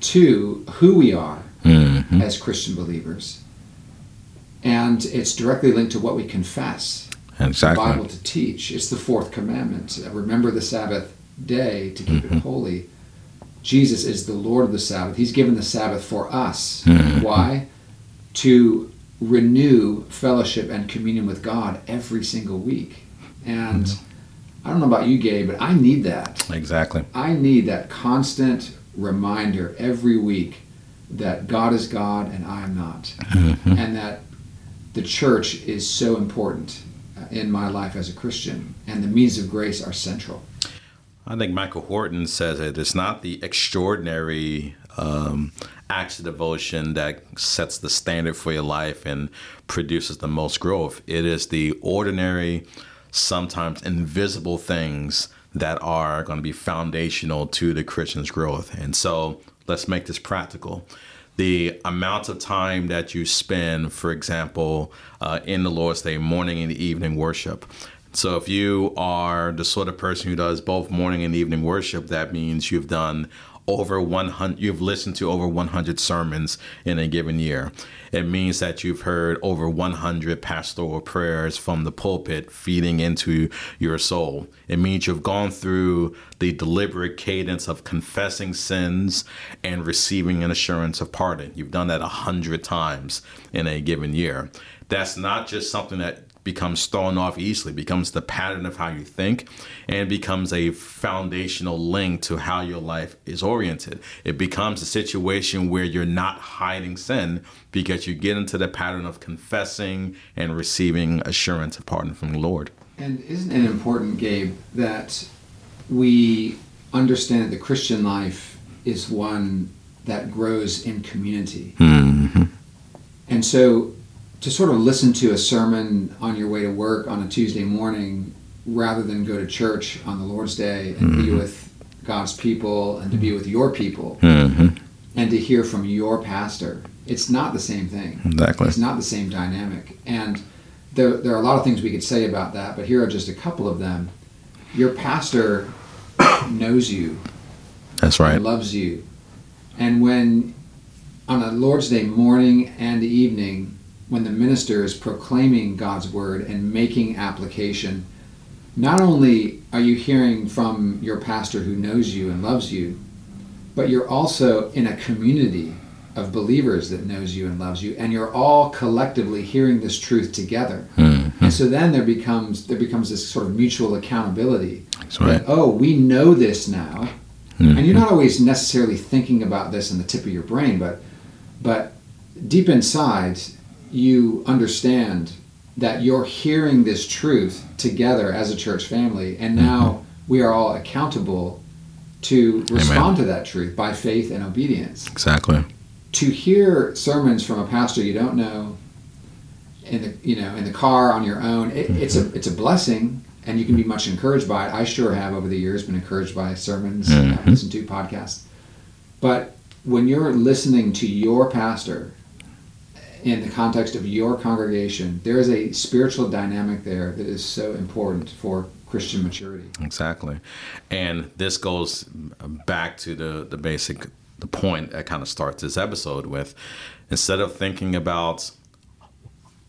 to 0.00 0.64
who 0.74 0.96
we 0.96 1.12
are 1.12 1.42
Mm-hmm. 1.62 2.22
as 2.22 2.38
Christian 2.40 2.74
believers. 2.74 3.42
And 4.64 5.04
it's 5.04 5.36
directly 5.36 5.72
linked 5.72 5.92
to 5.92 5.98
what 5.98 6.16
we 6.16 6.24
confess 6.24 7.10
Exactly. 7.38 7.84
the 7.84 7.90
Bible 7.92 8.06
to 8.06 8.22
teach. 8.22 8.70
It's 8.70 8.88
the 8.88 8.96
fourth 8.96 9.30
commandment. 9.30 10.00
Remember 10.10 10.50
the 10.50 10.62
Sabbath 10.62 11.14
day 11.44 11.90
to 11.90 12.02
keep 12.02 12.24
it 12.24 12.38
holy. 12.38 12.88
Jesus 13.62 14.04
is 14.06 14.24
the 14.26 14.32
Lord 14.32 14.64
of 14.64 14.72
the 14.72 14.78
Sabbath. 14.78 15.18
He's 15.18 15.32
given 15.32 15.54
the 15.54 15.62
Sabbath 15.62 16.02
for 16.02 16.32
us. 16.32 16.82
Why? 17.20 17.66
To 18.34 18.89
renew 19.20 20.04
fellowship 20.04 20.70
and 20.70 20.88
communion 20.88 21.26
with 21.26 21.42
God 21.42 21.80
every 21.86 22.24
single 22.24 22.58
week. 22.58 23.04
And 23.44 23.86
I 24.64 24.70
don't 24.70 24.80
know 24.80 24.86
about 24.86 25.06
you, 25.06 25.18
Gabe, 25.18 25.48
but 25.48 25.60
I 25.60 25.74
need 25.74 26.04
that. 26.04 26.48
Exactly. 26.50 27.04
I 27.14 27.32
need 27.32 27.66
that 27.66 27.88
constant 27.88 28.76
reminder 28.96 29.74
every 29.78 30.18
week 30.18 30.58
that 31.10 31.48
God 31.48 31.72
is 31.72 31.88
God 31.88 32.32
and 32.32 32.44
I 32.44 32.62
am 32.62 32.76
not. 32.76 33.14
And 33.66 33.96
that 33.96 34.20
the 34.92 35.02
church 35.02 35.62
is 35.64 35.88
so 35.88 36.16
important 36.16 36.82
uh, 37.18 37.26
in 37.30 37.50
my 37.50 37.68
life 37.68 37.96
as 37.96 38.08
a 38.08 38.12
Christian. 38.12 38.74
And 38.86 39.02
the 39.02 39.08
means 39.08 39.38
of 39.38 39.50
grace 39.50 39.84
are 39.86 39.92
central. 39.92 40.42
I 41.26 41.36
think 41.36 41.52
Michael 41.52 41.82
Horton 41.82 42.26
says 42.26 42.58
it. 42.60 42.76
It's 42.76 42.94
not 42.94 43.22
the 43.22 43.42
extraordinary 43.42 44.74
um, 44.96 45.52
acts 45.90 46.18
of 46.18 46.24
devotion 46.24 46.94
that 46.94 47.22
sets 47.38 47.78
the 47.78 47.90
standard 47.90 48.36
for 48.36 48.52
your 48.52 48.62
life 48.62 49.04
and 49.04 49.28
produces 49.66 50.18
the 50.18 50.28
most 50.28 50.60
growth. 50.60 51.02
It 51.06 51.24
is 51.24 51.48
the 51.48 51.72
ordinary, 51.82 52.66
sometimes 53.10 53.82
invisible 53.82 54.56
things 54.56 55.28
that 55.54 55.82
are 55.82 56.22
going 56.22 56.38
to 56.38 56.42
be 56.42 56.52
foundational 56.52 57.46
to 57.48 57.74
the 57.74 57.82
Christian's 57.82 58.30
growth. 58.30 58.72
And 58.78 58.94
so 58.94 59.40
let's 59.66 59.88
make 59.88 60.06
this 60.06 60.18
practical. 60.18 60.86
the 61.40 61.80
amount 61.86 62.28
of 62.28 62.38
time 62.38 62.88
that 62.88 63.14
you 63.14 63.24
spend, 63.24 63.90
for 63.94 64.10
example, 64.12 64.92
uh, 65.22 65.40
in 65.46 65.62
the 65.62 65.70
Lord's 65.70 66.02
Day, 66.02 66.18
morning 66.18 66.62
and 66.62 66.70
evening 66.70 67.16
worship. 67.16 67.64
So 68.12 68.36
if 68.36 68.46
you 68.46 68.92
are 68.96 69.50
the 69.50 69.64
sort 69.64 69.88
of 69.88 69.96
person 69.96 70.28
who 70.28 70.36
does 70.36 70.60
both 70.60 70.90
morning 70.90 71.22
and 71.24 71.34
evening 71.34 71.62
worship, 71.62 72.08
that 72.08 72.32
means 72.32 72.70
you've 72.70 72.88
done 72.88 73.30
over 73.70 74.00
100 74.00 74.58
you've 74.58 74.80
listened 74.80 75.16
to 75.16 75.30
over 75.30 75.46
100 75.46 76.00
sermons 76.00 76.58
in 76.84 76.98
a 76.98 77.06
given 77.06 77.38
year. 77.38 77.72
It 78.12 78.24
means 78.24 78.58
that 78.58 78.82
you've 78.82 79.02
heard 79.02 79.38
over 79.42 79.68
100 79.68 80.42
pastoral 80.42 81.00
prayers 81.00 81.56
from 81.56 81.84
the 81.84 81.92
pulpit 81.92 82.50
feeding 82.50 83.00
into 83.00 83.48
your 83.78 83.98
soul. 83.98 84.48
It 84.66 84.78
means 84.78 85.06
you've 85.06 85.22
gone 85.22 85.50
through 85.50 86.16
the 86.40 86.52
deliberate 86.52 87.16
cadence 87.16 87.68
of 87.68 87.84
confessing 87.84 88.54
sins 88.54 89.24
and 89.62 89.86
receiving 89.86 90.42
an 90.42 90.50
assurance 90.50 91.00
of 91.00 91.12
pardon. 91.12 91.52
You've 91.54 91.70
done 91.70 91.86
that 91.88 92.00
100 92.00 92.64
times 92.64 93.22
in 93.52 93.66
a 93.66 93.80
given 93.80 94.14
year. 94.14 94.50
That's 94.88 95.16
not 95.16 95.46
just 95.46 95.70
something 95.70 95.98
that 95.98 96.24
becomes 96.44 96.86
thrown 96.86 97.18
off 97.18 97.38
easily, 97.38 97.72
becomes 97.72 98.12
the 98.12 98.22
pattern 98.22 98.64
of 98.64 98.76
how 98.76 98.88
you 98.88 99.04
think, 99.04 99.48
and 99.88 100.08
becomes 100.08 100.52
a 100.52 100.70
foundational 100.70 101.78
link 101.78 102.22
to 102.22 102.38
how 102.38 102.60
your 102.60 102.80
life 102.80 103.16
is 103.26 103.42
oriented. 103.42 104.00
It 104.24 104.38
becomes 104.38 104.82
a 104.82 104.86
situation 104.86 105.68
where 105.68 105.84
you're 105.84 106.06
not 106.06 106.38
hiding 106.40 106.96
sin 106.96 107.44
because 107.72 108.06
you 108.06 108.14
get 108.14 108.36
into 108.36 108.58
the 108.58 108.68
pattern 108.68 109.04
of 109.04 109.20
confessing 109.20 110.16
and 110.36 110.56
receiving 110.56 111.20
assurance 111.26 111.78
of 111.78 111.86
pardon 111.86 112.14
from 112.14 112.32
the 112.32 112.38
Lord. 112.38 112.70
And 112.98 113.20
isn't 113.20 113.52
it 113.52 113.64
important, 113.64 114.18
Gabe, 114.18 114.56
that 114.74 115.26
we 115.88 116.58
understand 116.92 117.44
that 117.44 117.50
the 117.50 117.62
Christian 117.62 118.04
life 118.04 118.58
is 118.84 119.08
one 119.08 119.70
that 120.04 120.30
grows 120.30 120.84
in 120.84 121.02
community? 121.02 121.74
Mm-hmm. 121.78 122.44
And 123.28 123.44
so 123.44 123.94
to 124.40 124.50
sort 124.50 124.70
of 124.70 124.76
listen 124.76 125.12
to 125.12 125.32
a 125.32 125.38
sermon 125.38 126.14
on 126.20 126.36
your 126.36 126.48
way 126.48 126.62
to 126.62 126.70
work 126.70 127.06
on 127.06 127.22
a 127.22 127.28
Tuesday 127.28 127.64
morning 127.64 128.34
rather 128.66 129.02
than 129.02 129.24
go 129.24 129.38
to 129.38 129.46
church 129.46 129.98
on 130.06 130.18
the 130.18 130.24
Lord's 130.24 130.56
Day 130.56 130.90
and 130.90 131.10
mm-hmm. 131.10 131.24
be 131.24 131.30
with 131.32 131.68
God's 132.04 132.36
people 132.36 132.98
and 132.98 133.10
to 133.10 133.16
be 133.16 133.32
with 133.32 133.46
your 133.46 133.70
people 133.70 134.18
mm-hmm. 134.22 134.68
and 135.16 135.30
to 135.30 135.36
hear 135.36 135.64
from 135.64 135.84
your 135.84 136.22
pastor. 136.22 136.82
It's 137.06 137.28
not 137.28 137.52
the 137.52 137.58
same 137.58 137.88
thing. 137.88 138.20
Exactly. 138.24 138.68
It's 138.68 138.78
not 138.78 138.96
the 138.96 139.02
same 139.02 139.28
dynamic. 139.28 139.98
And 140.06 140.42
there, 140.92 141.16
there 141.18 141.34
are 141.34 141.40
a 141.40 141.44
lot 141.44 141.58
of 141.58 141.64
things 141.64 141.82
we 141.82 141.90
could 141.90 142.04
say 142.04 142.28
about 142.28 142.54
that, 142.54 142.76
but 142.76 142.86
here 142.86 143.02
are 143.02 143.06
just 143.06 143.28
a 143.28 143.34
couple 143.34 143.68
of 143.68 143.78
them. 143.78 144.08
Your 144.74 144.94
pastor 144.94 145.70
knows 146.50 146.90
you. 146.90 147.18
That's 147.96 148.18
right. 148.18 148.40
Loves 148.40 148.74
you. 148.74 149.06
And 149.78 150.00
when 150.00 150.54
on 151.28 151.42
a 151.42 151.52
Lord's 151.52 151.90
Day 151.90 152.04
morning 152.04 152.68
and 152.78 153.02
evening, 153.02 153.78
when 154.10 154.24
the 154.24 154.30
minister 154.30 154.84
is 154.84 154.92
proclaiming 154.92 155.76
God's 155.76 156.08
word 156.08 156.42
and 156.42 156.72
making 156.72 157.16
application, 157.16 158.04
not 158.76 159.00
only 159.00 159.62
are 159.72 159.80
you 159.80 159.94
hearing 159.94 160.48
from 160.48 160.98
your 161.00 161.20
pastor 161.20 161.60
who 161.60 161.76
knows 161.76 162.14
you 162.14 162.30
and 162.30 162.42
loves 162.42 162.72
you, 162.72 162.98
but 163.74 163.88
you're 163.88 164.08
also 164.08 164.70
in 164.72 164.86
a 164.86 164.96
community 164.96 165.74
of 166.16 166.32
believers 166.32 166.90
that 166.90 167.06
knows 167.06 167.36
you 167.36 167.46
and 167.46 167.58
loves 167.60 167.82
you, 167.84 167.94
and 167.98 168.12
you're 168.12 168.34
all 168.34 168.70
collectively 168.70 169.42
hearing 169.42 169.80
this 169.80 169.98
truth 169.98 170.32
together. 170.32 170.86
Mm-hmm. 170.96 171.44
And 171.44 171.52
so 171.52 171.68
then 171.68 171.92
there 171.92 172.02
becomes 172.02 172.66
there 172.66 172.78
becomes 172.78 173.10
this 173.10 173.26
sort 173.26 173.46
of 173.46 173.54
mutual 173.54 173.94
accountability. 173.94 174.86
That's 174.98 175.20
right. 175.20 175.38
That, 175.38 175.44
oh, 175.46 175.70
we 175.70 175.96
know 175.96 176.34
this 176.34 176.66
now, 176.66 177.08
mm-hmm. 177.58 177.78
and 177.78 177.86
you're 177.86 177.98
not 177.98 178.10
always 178.10 178.40
necessarily 178.40 178.96
thinking 178.96 179.44
about 179.44 179.70
this 179.70 179.92
in 179.92 179.98
the 179.98 180.04
tip 180.04 180.22
of 180.22 180.28
your 180.28 180.42
brain, 180.42 180.80
but 180.80 181.00
but 181.62 181.92
deep 182.48 182.68
inside 182.68 183.38
you 183.90 184.44
understand 184.46 185.32
that 185.76 186.02
you're 186.02 186.24
hearing 186.24 186.84
this 186.84 187.06
truth 187.06 187.64
together 187.76 188.32
as 188.32 188.50
a 188.50 188.56
church 188.56 188.86
family, 188.86 189.38
and 189.38 189.56
now 189.56 189.82
mm-hmm. 189.82 190.04
we 190.28 190.42
are 190.42 190.52
all 190.52 190.74
accountable 190.74 191.62
to 192.22 192.60
respond 192.70 192.98
Amen. 192.98 193.16
to 193.16 193.24
that 193.24 193.46
truth 193.46 193.74
by 193.74 193.92
faith 193.92 194.30
and 194.30 194.44
obedience. 194.44 195.06
Exactly. 195.08 195.64
To 196.12 196.26
hear 196.26 196.94
sermons 196.94 197.44
from 197.44 197.60
a 197.60 197.66
pastor 197.66 198.02
you 198.02 198.12
don't 198.12 198.34
know 198.34 198.76
in 199.84 200.02
the 200.02 200.28
you 200.28 200.36
know 200.36 200.54
in 200.56 200.64
the 200.64 200.72
car 200.72 201.12
on 201.12 201.24
your 201.24 201.40
own, 201.40 201.70
it, 201.70 201.88
mm-hmm. 201.88 202.02
it's 202.02 202.16
a 202.16 202.32
it's 202.34 202.46
a 202.46 202.52
blessing, 202.52 203.24
and 203.46 203.58
you 203.58 203.64
can 203.64 203.76
be 203.76 203.84
much 203.84 204.06
encouraged 204.06 204.48
by 204.48 204.68
it. 204.68 204.74
I 204.74 204.84
sure 204.84 205.14
have 205.14 205.32
over 205.32 205.48
the 205.48 205.58
years 205.58 205.84
been 205.84 205.94
encouraged 205.94 206.34
by 206.34 206.54
sermons 206.54 207.08
mm-hmm. 207.08 207.38
I've 207.38 207.46
listened 207.46 207.72
to 207.72 207.82
podcasts, 207.84 208.42
but 209.20 209.56
when 209.84 210.08
you're 210.08 210.32
listening 210.32 210.92
to 210.92 211.06
your 211.06 211.50
pastor 211.50 212.12
in 213.24 213.40
the 213.40 213.50
context 213.50 213.94
of 213.94 214.06
your 214.06 214.36
congregation, 214.38 215.20
there 215.24 215.38
is 215.38 215.48
a 215.50 215.72
spiritual 215.72 216.28
dynamic 216.28 216.84
there 216.84 217.12
that 217.12 217.26
is 217.26 217.44
so 217.44 217.72
important 217.72 218.30
for 218.30 218.66
Christian 218.86 219.22
maturity. 219.22 219.68
Exactly. 219.80 220.40
And 220.90 221.30
this 221.36 221.56
goes 221.56 222.04
back 222.66 222.96
to 222.98 223.14
the, 223.14 223.44
the 223.44 223.56
basic 223.56 224.06
the 224.40 224.46
point 224.46 224.90
that 224.92 225.06
kind 225.06 225.22
of 225.22 225.28
starts 225.28 225.62
this 225.62 225.76
episode 225.76 226.26
with 226.26 226.54
instead 227.10 227.40
of 227.40 227.54
thinking 227.54 227.94
about 227.94 228.50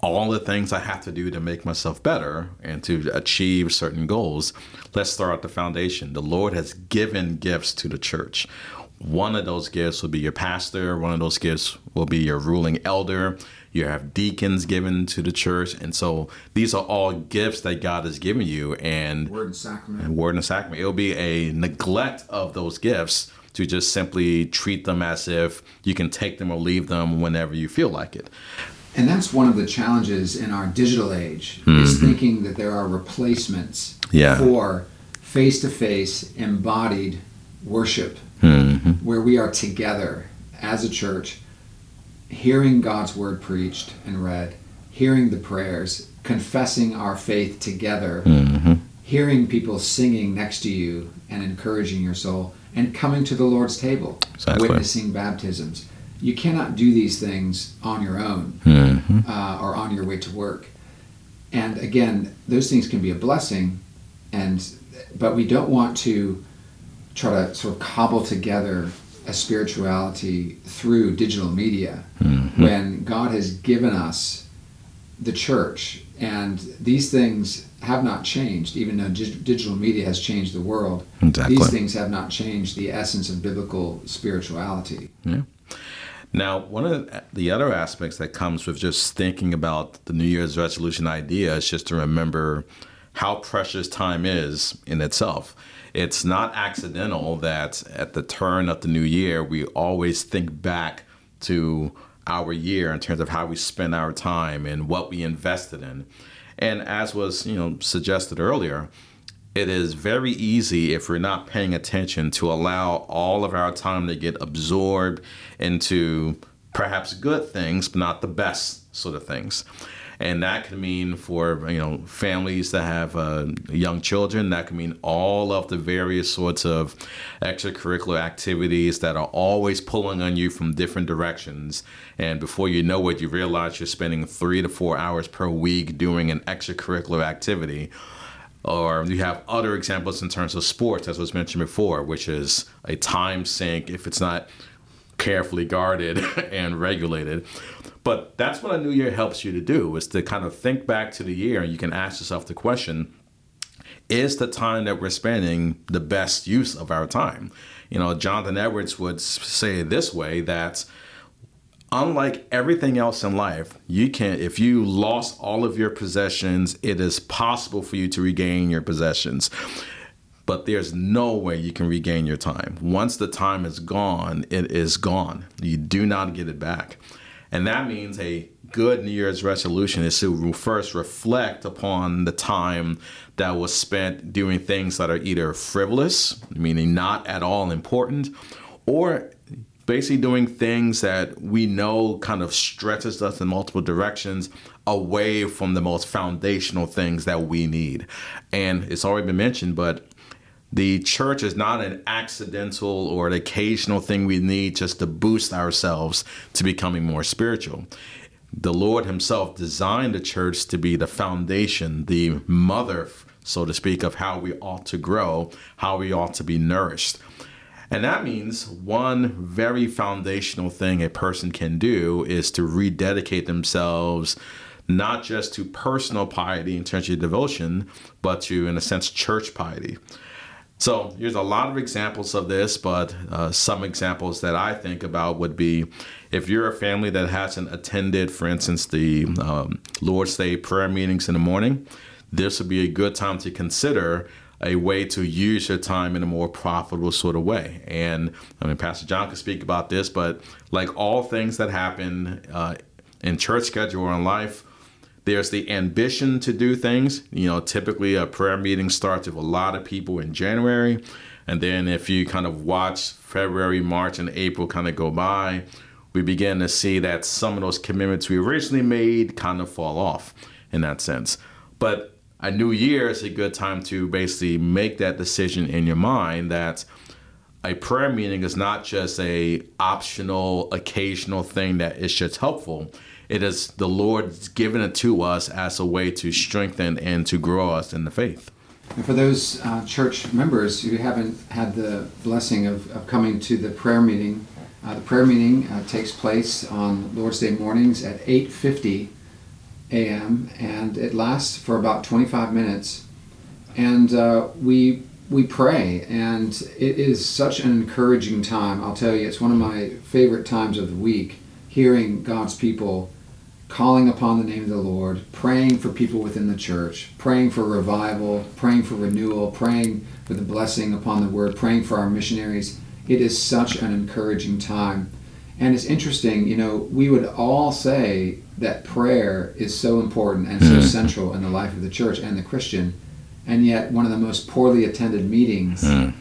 all 0.02 0.32
the 0.32 0.40
things 0.40 0.74
I 0.74 0.80
have 0.80 1.02
to 1.02 1.12
do 1.12 1.30
to 1.30 1.40
make 1.40 1.64
myself 1.64 2.02
better 2.02 2.50
and 2.64 2.84
to 2.86 3.12
achieve 3.14 3.72
certain 3.72 4.08
goals, 4.08 4.52
let's 4.96 5.12
start 5.12 5.34
at 5.34 5.42
the 5.44 5.50
foundation. 5.50 6.14
The 6.14 6.22
Lord 6.22 6.54
has 6.54 6.74
given 6.74 7.38
gifts 7.38 7.74
to 7.76 7.88
the 7.88 8.00
church. 8.00 8.48
One 9.04 9.36
of 9.36 9.46
those 9.46 9.68
gifts 9.70 10.02
will 10.02 10.10
be 10.10 10.20
your 10.20 10.32
pastor, 10.32 10.98
one 10.98 11.14
of 11.14 11.20
those 11.20 11.38
gifts 11.38 11.78
will 11.94 12.06
be 12.06 12.20
your 12.20 12.40
ruling 12.40 12.80
elder. 12.86 13.38
You 13.72 13.86
have 13.86 14.14
deacons 14.14 14.66
given 14.66 15.06
to 15.08 15.22
the 15.22 15.32
church. 15.32 15.74
And 15.76 15.96
so 15.96 16.28
these 16.54 16.74
are 16.74 16.84
all 16.84 17.14
gifts 17.14 17.62
that 17.62 17.82
God 17.82 18.04
has 18.06 18.20
given 18.20 18.46
you. 18.46 18.76
And 18.76 19.30
word 19.30 19.48
and 19.48 19.56
sacrament. 19.56 20.04
And 20.04 20.18
word 20.18 20.36
and 20.36 20.44
sacrament. 20.44 20.82
It'll 20.82 20.94
be 20.94 21.16
a 21.16 21.54
neglect 21.54 22.26
of 22.30 22.54
those 22.54 22.78
gifts 22.78 23.32
to 23.54 23.66
just 23.66 23.92
simply 23.92 24.46
treat 24.46 24.86
them 24.86 25.02
as 25.02 25.28
if 25.28 25.62
you 25.84 25.94
can 25.94 26.10
take 26.10 26.38
them 26.38 26.52
or 26.52 26.58
leave 26.58 26.88
them 26.88 27.22
whenever 27.22 27.54
you 27.54 27.70
feel 27.70 27.90
like 27.90 28.16
it. 28.16 28.30
And 28.96 29.08
that's 29.08 29.34
one 29.34 29.48
of 29.48 29.56
the 29.56 29.66
challenges 29.66 30.36
in 30.36 30.52
our 30.52 30.68
digital 30.68 31.14
age 31.14 31.62
mm-hmm. 31.62 31.84
is 31.84 32.00
thinking 32.00 32.44
that 32.44 32.58
there 32.58 32.72
are 32.72 32.88
replacements 32.88 33.98
yeah. 34.12 34.38
for 34.38 34.86
face 35.22 35.62
to 35.62 35.70
face 35.70 36.34
embodied 36.36 37.20
worship 37.64 38.18
mm-hmm. 38.42 38.92
where 39.06 39.22
we 39.22 39.38
are 39.38 39.52
together 39.52 40.26
as 40.62 40.84
a 40.84 40.90
church, 40.90 41.40
hearing 42.30 42.82
God's 42.82 43.16
word 43.16 43.42
preached 43.42 43.94
and 44.06 44.24
read, 44.24 44.56
hearing 44.90 45.30
the 45.30 45.38
prayers, 45.38 46.10
confessing 46.24 46.96
our 46.96 47.16
faith 47.16 47.60
together, 47.60 48.24
mm-hmm. 48.26 48.74
hearing 49.04 49.48
people 49.48 49.80
singing 49.80 50.36
next 50.36 50.62
to 50.62 50.72
you 50.72 51.12
and 51.30 51.44
encouraging 51.44 52.02
your 52.02 52.14
soul, 52.14 52.54
and 52.76 52.94
coming 52.94 53.24
to 53.26 53.36
the 53.36 53.44
Lord's 53.44 53.78
table, 53.78 54.20
exactly. 54.34 54.68
witnessing 54.68 55.12
baptisms. 55.12 55.88
You 56.22 56.36
cannot 56.36 56.76
do 56.76 56.94
these 56.94 57.20
things 57.20 57.76
on 57.84 58.04
your 58.04 58.20
own 58.20 58.60
mm-hmm. 58.64 59.20
uh, 59.28 59.60
or 59.62 59.76
on 59.76 59.96
your 59.96 60.06
way 60.06 60.18
to 60.18 60.32
work. 60.32 60.68
And 61.52 61.78
again, 61.80 62.36
those 62.48 62.70
things 62.70 62.88
can 62.88 63.00
be 63.00 63.12
a 63.12 63.16
blessing, 63.16 63.80
and 64.32 64.64
but 65.18 65.36
we 65.36 65.46
don't 65.46 65.70
want 65.70 65.98
to 65.98 66.46
try 67.16 67.46
to 67.46 67.56
sort 67.56 67.76
of 67.76 67.80
cobble 67.80 68.24
together 68.24 68.90
a 69.28 69.34
spirituality 69.34 70.56
through 70.66 71.16
digital 71.16 71.50
media 71.50 72.04
mm-hmm. 72.20 72.64
when 72.64 73.04
God 73.04 73.32
has 73.32 73.54
given 73.58 73.94
us 73.94 74.48
the 75.20 75.32
church 75.32 76.04
and 76.20 76.60
these 76.80 77.12
things 77.12 77.68
have 77.82 78.04
not 78.04 78.24
changed 78.24 78.76
even 78.76 78.98
though 78.98 79.10
digital 79.10 79.76
media 79.76 80.06
has 80.06 80.20
changed 80.20 80.54
the 80.54 80.62
world 80.62 81.06
exactly. 81.22 81.56
these 81.56 81.70
things 81.70 81.94
have 81.94 82.10
not 82.10 82.30
changed 82.30 82.76
the 82.76 82.92
essence 82.92 83.30
of 83.30 83.42
biblical 83.42 84.02
spirituality 84.06 85.10
yeah 85.24 85.42
now 86.34 86.60
one 86.60 86.86
of 86.86 87.24
the 87.34 87.52
other 87.52 87.74
aspects 87.74 88.18
that 88.18 88.30
comes 88.30 88.66
with 88.66 88.78
just 88.78 89.16
thinking 89.16 89.54
about 89.54 90.04
the 90.06 90.14
new 90.14 90.24
year's 90.24 90.58
resolution 90.58 91.06
idea 91.08 91.56
is 91.56 91.70
just 91.70 91.88
to 91.88 91.96
remember 91.96 92.66
how 93.14 93.36
precious 93.36 93.88
time 93.88 94.26
is 94.26 94.78
in 94.88 95.02
itself 95.02 95.56
it's 95.94 96.24
not 96.24 96.56
accidental 96.56 97.36
that 97.38 97.84
at 97.94 98.14
the 98.14 98.24
turn 98.24 98.70
of 98.70 98.82
the 98.82 98.88
new 98.88 99.02
year, 99.02 99.44
we 99.44 99.66
always 99.66 100.24
think 100.24 100.62
back 100.62 101.04
to 101.42 101.92
our 102.28 102.54
year 102.54 102.94
in 102.94 103.00
terms 103.00 103.20
of 103.20 103.30
how 103.30 103.46
we 103.46 103.56
spent 103.56 103.94
our 103.94 104.14
time 104.14 104.66
and 104.66 104.88
what 104.88 105.10
we 105.10 105.24
invested 105.24 105.82
in. 105.82 106.06
And 106.58 106.82
as 106.82 107.14
was, 107.14 107.46
you 107.46 107.56
know, 107.56 107.78
suggested 107.82 108.40
earlier, 108.40 108.90
it 109.54 109.68
is 109.68 109.94
very 109.94 110.32
easy 110.32 110.94
if 110.94 111.10
we're 111.10 111.18
not 111.18 111.48
paying 111.48 111.74
attention 111.74 112.32
to 112.32 112.52
allow 112.52 112.98
all 113.10 113.44
of 113.44 113.54
our 113.54 113.74
time 113.74 114.08
to 114.08 114.16
get 114.16 114.38
absorbed 114.40 115.22
into 115.60 116.40
perhaps 116.74 117.14
good 117.14 117.50
things, 117.50 117.90
but 117.90 118.00
not 118.00 118.22
the 118.22 118.28
best 118.28 118.96
sort 118.96 119.16
of 119.16 119.26
things. 119.26 119.66
And 120.22 120.44
that 120.44 120.66
can 120.66 120.80
mean 120.80 121.16
for 121.16 121.68
you 121.70 121.80
know 121.80 121.98
families 122.06 122.72
that 122.72 122.84
have 122.84 123.16
uh, 123.16 123.48
young 123.70 124.02
children. 124.02 124.52
That 124.52 124.68
can 124.68 124.78
mean 124.78 124.98
all 125.02 125.52
of 125.52 125.68
the 125.68 125.78
various 125.78 126.32
sorts 126.32 126.66
of 126.66 126.96
extracurricular 127.42 128.20
activities 128.20 129.00
that 129.00 129.16
are 129.16 129.28
always 129.28 129.82
pulling 129.82 130.22
on 130.22 130.38
you 130.38 130.50
from 130.50 130.74
different 130.74 131.08
directions. 131.08 131.84
And 132.18 132.40
before 132.40 132.70
you 132.70 132.84
know 132.84 133.10
it, 133.10 133.20
you 133.20 133.28
realize 133.28 133.80
you're 133.80 133.88
spending 133.88 134.26
three 134.26 134.62
to 134.62 134.70
four 134.70 134.98
hours 134.98 135.28
per 135.28 135.50
week 135.50 135.98
doing 135.98 136.30
an 136.30 136.42
extracurricular 136.42 137.24
activity 137.24 137.90
or 138.64 139.04
you 139.06 139.24
have 139.24 139.42
other 139.48 139.76
examples 139.76 140.22
in 140.22 140.30
terms 140.30 140.54
of 140.54 140.64
sports, 140.64 141.08
as 141.08 141.18
was 141.18 141.34
mentioned 141.34 141.62
before, 141.62 142.04
which 142.04 142.30
is 142.30 142.66
a 142.86 142.96
time 142.96 143.44
sink 143.44 143.90
if 143.90 144.06
it's 144.06 144.22
not 144.22 144.48
carefully 145.22 145.64
guarded 145.64 146.18
and 146.52 146.82
regulated. 146.82 147.46
But 148.04 148.38
that's 148.38 148.64
what 148.64 148.74
a 148.74 148.80
new 148.80 148.90
year 148.90 149.12
helps 149.12 149.46
you 149.46 149.52
to 149.52 149.62
do 149.62 149.96
is 149.96 150.08
to 150.08 150.24
kind 150.24 150.44
of 150.44 150.56
think 150.56 150.88
back 150.88 151.12
to 151.14 151.24
the 151.24 151.34
year 151.34 151.62
and 151.62 151.72
you 151.72 151.78
can 151.78 151.94
ask 151.94 152.20
yourself 152.20 152.48
the 152.48 152.56
question, 152.56 153.14
is 154.10 154.38
the 154.38 154.48
time 154.48 154.86
that 154.86 155.00
we're 155.00 155.12
spending 155.12 155.80
the 155.86 156.00
best 156.00 156.48
use 156.48 156.76
of 156.76 156.90
our 156.92 157.06
time? 157.06 157.52
You 157.90 158.00
know, 158.00 158.14
Jonathan 158.16 158.58
Edwards 158.58 158.98
would 158.98 159.22
say 159.22 159.84
this 159.84 160.14
way 160.14 160.42
that 160.42 160.86
unlike 161.92 162.48
everything 162.52 162.98
else 162.98 163.24
in 163.24 163.36
life, 163.36 163.78
you 163.88 164.10
can 164.10 164.40
if 164.40 164.58
you 164.60 164.84
lost 164.84 165.38
all 165.40 165.64
of 165.64 165.78
your 165.78 165.92
possessions, 165.92 166.80
it 166.82 167.00
is 167.00 167.20
possible 167.20 167.84
for 167.84 167.96
you 167.96 168.08
to 168.08 168.22
regain 168.22 168.70
your 168.70 168.82
possessions. 168.82 169.52
But 170.52 170.66
there's 170.66 170.94
no 170.94 171.34
way 171.34 171.56
you 171.56 171.72
can 171.72 171.88
regain 171.88 172.26
your 172.26 172.36
time. 172.36 172.78
Once 172.82 173.16
the 173.16 173.30
time 173.30 173.64
is 173.64 173.80
gone, 173.80 174.44
it 174.50 174.70
is 174.70 174.98
gone. 174.98 175.46
You 175.62 175.78
do 175.78 176.06
not 176.06 176.34
get 176.34 176.50
it 176.50 176.60
back. 176.60 176.98
And 177.54 177.66
that 177.68 177.88
means 177.88 178.20
a 178.20 178.50
good 178.74 179.06
New 179.06 179.12
Year's 179.12 179.46
resolution 179.46 180.04
is 180.04 180.20
to 180.20 180.52
first 180.52 180.94
reflect 180.94 181.64
upon 181.64 182.26
the 182.26 182.34
time 182.34 183.00
that 183.38 183.52
was 183.52 183.74
spent 183.74 184.34
doing 184.34 184.60
things 184.60 184.98
that 184.98 185.10
are 185.10 185.16
either 185.16 185.54
frivolous, 185.54 186.42
meaning 186.54 186.94
not 186.94 187.26
at 187.28 187.44
all 187.44 187.72
important, 187.72 188.36
or 188.86 189.32
basically 189.86 190.18
doing 190.18 190.48
things 190.48 191.00
that 191.00 191.42
we 191.42 191.66
know 191.66 192.18
kind 192.18 192.42
of 192.42 192.54
stretches 192.54 193.22
us 193.22 193.40
in 193.40 193.48
multiple 193.48 193.82
directions 193.82 194.50
away 194.86 195.46
from 195.46 195.76
the 195.76 195.82
most 195.82 196.08
foundational 196.08 196.88
things 196.88 197.24
that 197.24 197.44
we 197.44 197.68
need. 197.68 198.06
And 198.52 198.84
it's 198.86 199.06
already 199.06 199.28
been 199.28 199.38
mentioned, 199.38 199.76
but 199.76 200.11
the 200.74 201.00
church 201.00 201.44
is 201.44 201.56
not 201.56 201.84
an 201.84 202.02
accidental 202.08 203.08
or 203.08 203.28
an 203.28 203.34
occasional 203.34 204.00
thing 204.00 204.26
we 204.26 204.40
need 204.40 204.76
just 204.76 205.00
to 205.00 205.08
boost 205.08 205.54
ourselves 205.54 206.24
to 206.54 206.64
becoming 206.64 207.04
more 207.04 207.24
spiritual. 207.24 207.86
The 208.54 208.74
Lord 208.74 209.06
Himself 209.06 209.56
designed 209.56 210.16
the 210.16 210.20
church 210.20 210.66
to 210.68 210.78
be 210.78 210.96
the 210.96 211.08
foundation, 211.08 212.06
the 212.06 212.42
mother, 212.48 213.10
so 213.44 213.66
to 213.66 213.74
speak, 213.74 214.04
of 214.04 214.16
how 214.16 214.40
we 214.40 214.54
ought 214.60 214.86
to 214.88 214.98
grow, 214.98 215.52
how 215.78 215.98
we 215.98 216.12
ought 216.12 216.34
to 216.36 216.44
be 216.44 216.58
nourished. 216.58 217.18
And 217.90 218.06
that 218.06 218.24
means 218.24 218.68
one 218.68 219.30
very 219.46 219.88
foundational 219.88 220.70
thing 220.70 221.04
a 221.04 221.10
person 221.10 221.52
can 221.52 221.78
do 221.78 222.24
is 222.24 222.50
to 222.52 222.64
rededicate 222.64 223.46
themselves 223.46 224.38
not 224.88 225.24
just 225.24 225.54
to 225.54 225.66
personal 225.66 226.28
piety 226.28 226.82
terms 226.82 227.10
of 227.10 227.20
devotion, 227.20 227.90
but 228.22 228.42
to, 228.42 228.68
in 228.68 228.78
a 228.78 228.82
sense, 228.82 229.10
church 229.10 229.54
piety. 229.54 229.98
So 230.82 231.14
here's 231.20 231.36
a 231.36 231.44
lot 231.44 231.70
of 231.70 231.78
examples 231.78 232.34
of 232.34 232.50
this, 232.50 232.76
but 232.76 233.16
uh, 233.30 233.52
some 233.52 233.84
examples 233.84 234.42
that 234.42 234.56
I 234.56 234.74
think 234.74 235.04
about 235.04 235.38
would 235.38 235.56
be 235.56 235.86
if 236.32 236.50
you're 236.50 236.68
a 236.68 236.74
family 236.74 237.12
that 237.12 237.30
hasn't 237.30 237.72
attended, 237.72 238.32
for 238.32 238.48
instance, 238.48 238.88
the 238.88 239.28
um, 239.40 239.80
Lord's 240.02 240.36
Day 240.36 240.58
prayer 240.58 240.90
meetings 240.90 241.30
in 241.30 241.34
the 241.34 241.40
morning, 241.40 241.86
this 242.32 242.58
would 242.58 242.68
be 242.68 242.84
a 242.84 242.88
good 242.88 243.14
time 243.14 243.38
to 243.38 243.52
consider 243.52 244.28
a 244.60 244.76
way 244.76 245.06
to 245.06 245.22
use 245.22 245.70
your 245.70 245.78
time 245.78 246.16
in 246.16 246.24
a 246.24 246.26
more 246.26 246.50
profitable 246.50 247.12
sort 247.12 247.36
of 247.36 247.44
way. 247.44 247.84
And 247.86 248.32
I 248.60 248.66
mean, 248.66 248.78
Pastor 248.78 249.06
John 249.06 249.30
could 249.30 249.38
speak 249.38 249.62
about 249.62 249.92
this, 249.92 250.10
but 250.10 250.42
like 250.72 250.98
all 250.98 251.22
things 251.22 251.58
that 251.58 251.70
happen 251.70 252.44
uh, 252.52 252.74
in 253.24 253.38
church 253.38 253.66
schedule 253.66 254.06
or 254.06 254.14
in 254.14 254.24
life, 254.24 254.64
there's 255.26 255.50
the 255.50 255.70
ambition 255.70 256.40
to 256.42 256.54
do 256.54 256.76
things. 256.76 257.24
You 257.32 257.48
know, 257.48 257.60
typically 257.60 258.16
a 258.16 258.26
prayer 258.26 258.58
meeting 258.58 258.90
starts 258.90 259.28
with 259.28 259.36
a 259.36 259.42
lot 259.42 259.76
of 259.76 259.86
people 259.86 260.20
in 260.20 260.34
January. 260.34 261.04
And 261.48 261.62
then 261.62 261.88
if 261.88 262.10
you 262.10 262.26
kind 262.26 262.46
of 262.46 262.66
watch 262.66 263.12
February, 263.12 263.82
March, 263.82 264.20
and 264.20 264.30
April 264.30 264.68
kind 264.68 264.88
of 264.88 264.96
go 264.96 265.12
by, 265.12 265.64
we 266.14 266.22
begin 266.22 266.60
to 266.60 266.68
see 266.68 267.00
that 267.00 267.26
some 267.26 267.56
of 267.56 267.62
those 267.62 267.80
commitments 267.80 268.30
we 268.30 268.38
originally 268.38 268.84
made 268.84 269.36
kind 269.36 269.62
of 269.62 269.70
fall 269.70 269.98
off 269.98 270.34
in 270.72 270.82
that 270.82 271.02
sense. 271.02 271.38
But 271.80 272.18
a 272.40 272.52
new 272.52 272.72
year 272.72 273.10
is 273.10 273.24
a 273.24 273.30
good 273.30 273.54
time 273.54 273.84
to 273.84 274.08
basically 274.08 274.58
make 274.58 274.98
that 274.98 275.18
decision 275.18 275.68
in 275.68 275.86
your 275.86 275.96
mind 275.96 276.52
that 276.52 276.84
a 277.64 277.76
prayer 277.76 278.12
meeting 278.12 278.44
is 278.44 278.58
not 278.58 278.84
just 278.84 279.20
a 279.20 279.62
optional 279.80 280.72
occasional 280.74 281.44
thing 281.44 281.78
that 281.78 281.98
is 281.98 282.14
just 282.14 282.38
helpful 282.38 282.92
it 283.32 283.42
is 283.44 283.68
the 283.78 283.88
lord's 283.88 284.48
given 284.48 284.82
it 284.82 284.94
to 284.96 285.22
us 285.22 285.50
as 285.50 285.80
a 285.80 285.86
way 285.86 286.12
to 286.12 286.32
strengthen 286.32 286.98
and 287.00 287.26
to 287.28 287.38
grow 287.38 287.70
us 287.70 287.94
in 287.94 288.06
the 288.06 288.12
faith 288.12 288.52
and 288.96 289.06
for 289.06 289.14
those 289.14 289.62
uh, 289.62 289.84
church 289.86 290.34
members 290.34 290.84
who 290.84 290.98
haven't 290.98 291.38
had 291.50 291.76
the 291.76 292.08
blessing 292.24 292.68
of, 292.68 292.92
of 292.96 293.08
coming 293.08 293.40
to 293.40 293.58
the 293.58 293.70
prayer 293.70 294.02
meeting 294.02 294.46
uh, 294.84 294.96
the 294.96 295.02
prayer 295.02 295.26
meeting 295.26 295.68
uh, 295.70 295.84
takes 295.88 296.12
place 296.12 296.70
on 296.70 297.16
lord's 297.16 297.40
day 297.40 297.52
mornings 297.52 298.04
at 298.04 298.20
8.50 298.26 299.10
a.m. 299.92 300.50
and 300.58 300.98
it 300.98 301.14
lasts 301.14 301.58
for 301.58 301.78
about 301.78 302.04
25 302.04 302.54
minutes. 302.54 303.06
And 303.76 304.14
uh, 304.14 304.50
we 304.62 305.04
we 305.30 305.44
pray, 305.44 306.06
and 306.10 306.50
it 306.78 307.00
is 307.00 307.26
such 307.26 307.62
an 307.62 307.72
encouraging 307.72 308.42
time. 308.42 308.84
I'll 308.84 308.96
tell 308.96 309.16
you, 309.16 309.26
it's 309.26 309.40
one 309.40 309.52
of 309.52 309.58
my 309.58 309.92
favorite 310.04 310.46
times 310.46 310.78
of 310.78 310.90
the 310.90 310.96
week. 310.96 311.38
Hearing 311.70 312.24
God's 312.24 312.54
people 312.54 313.10
calling 313.72 314.10
upon 314.10 314.38
the 314.38 314.44
name 314.44 314.64
of 314.64 314.70
the 314.70 314.76
Lord, 314.76 315.22
praying 315.32 315.78
for 315.78 315.90
people 315.90 316.20
within 316.20 316.52
the 316.52 316.58
church, 316.58 317.10
praying 317.18 317.52
for 317.52 317.64
revival, 317.64 318.44
praying 318.58 318.84
for 318.84 318.96
renewal, 318.96 319.50
praying 319.50 320.06
for 320.26 320.34
the 320.34 320.42
blessing 320.42 320.94
upon 320.94 321.22
the 321.22 321.30
word, 321.30 321.56
praying 321.56 321.86
for 321.86 321.98
our 321.98 322.10
missionaries. 322.10 322.82
It 323.08 323.22
is 323.22 323.42
such 323.42 323.78
an 323.78 323.94
encouraging 323.94 324.60
time. 324.60 325.10
And 325.58 325.74
it's 325.74 325.86
interesting, 325.86 326.50
you 326.50 326.58
know, 326.58 326.90
we 326.92 327.10
would 327.10 327.26
all 327.26 327.72
say 327.72 328.40
that 328.58 328.84
prayer 328.84 329.54
is 329.56 329.80
so 329.80 330.02
important 330.02 330.50
and 330.50 330.62
so 330.62 330.74
mm. 330.74 330.84
central 330.84 331.34
in 331.34 331.42
the 331.42 331.50
life 331.50 331.72
of 331.72 331.82
the 331.82 331.90
church 331.90 332.20
and 332.20 332.38
the 332.38 332.44
Christian, 332.44 332.94
and 333.48 333.66
yet 333.66 333.92
one 333.92 334.04
of 334.04 334.12
the 334.12 334.18
most 334.18 334.50
poorly 334.50 334.84
attended 334.84 335.30
meetings 335.30 335.82
mm. 335.82 336.14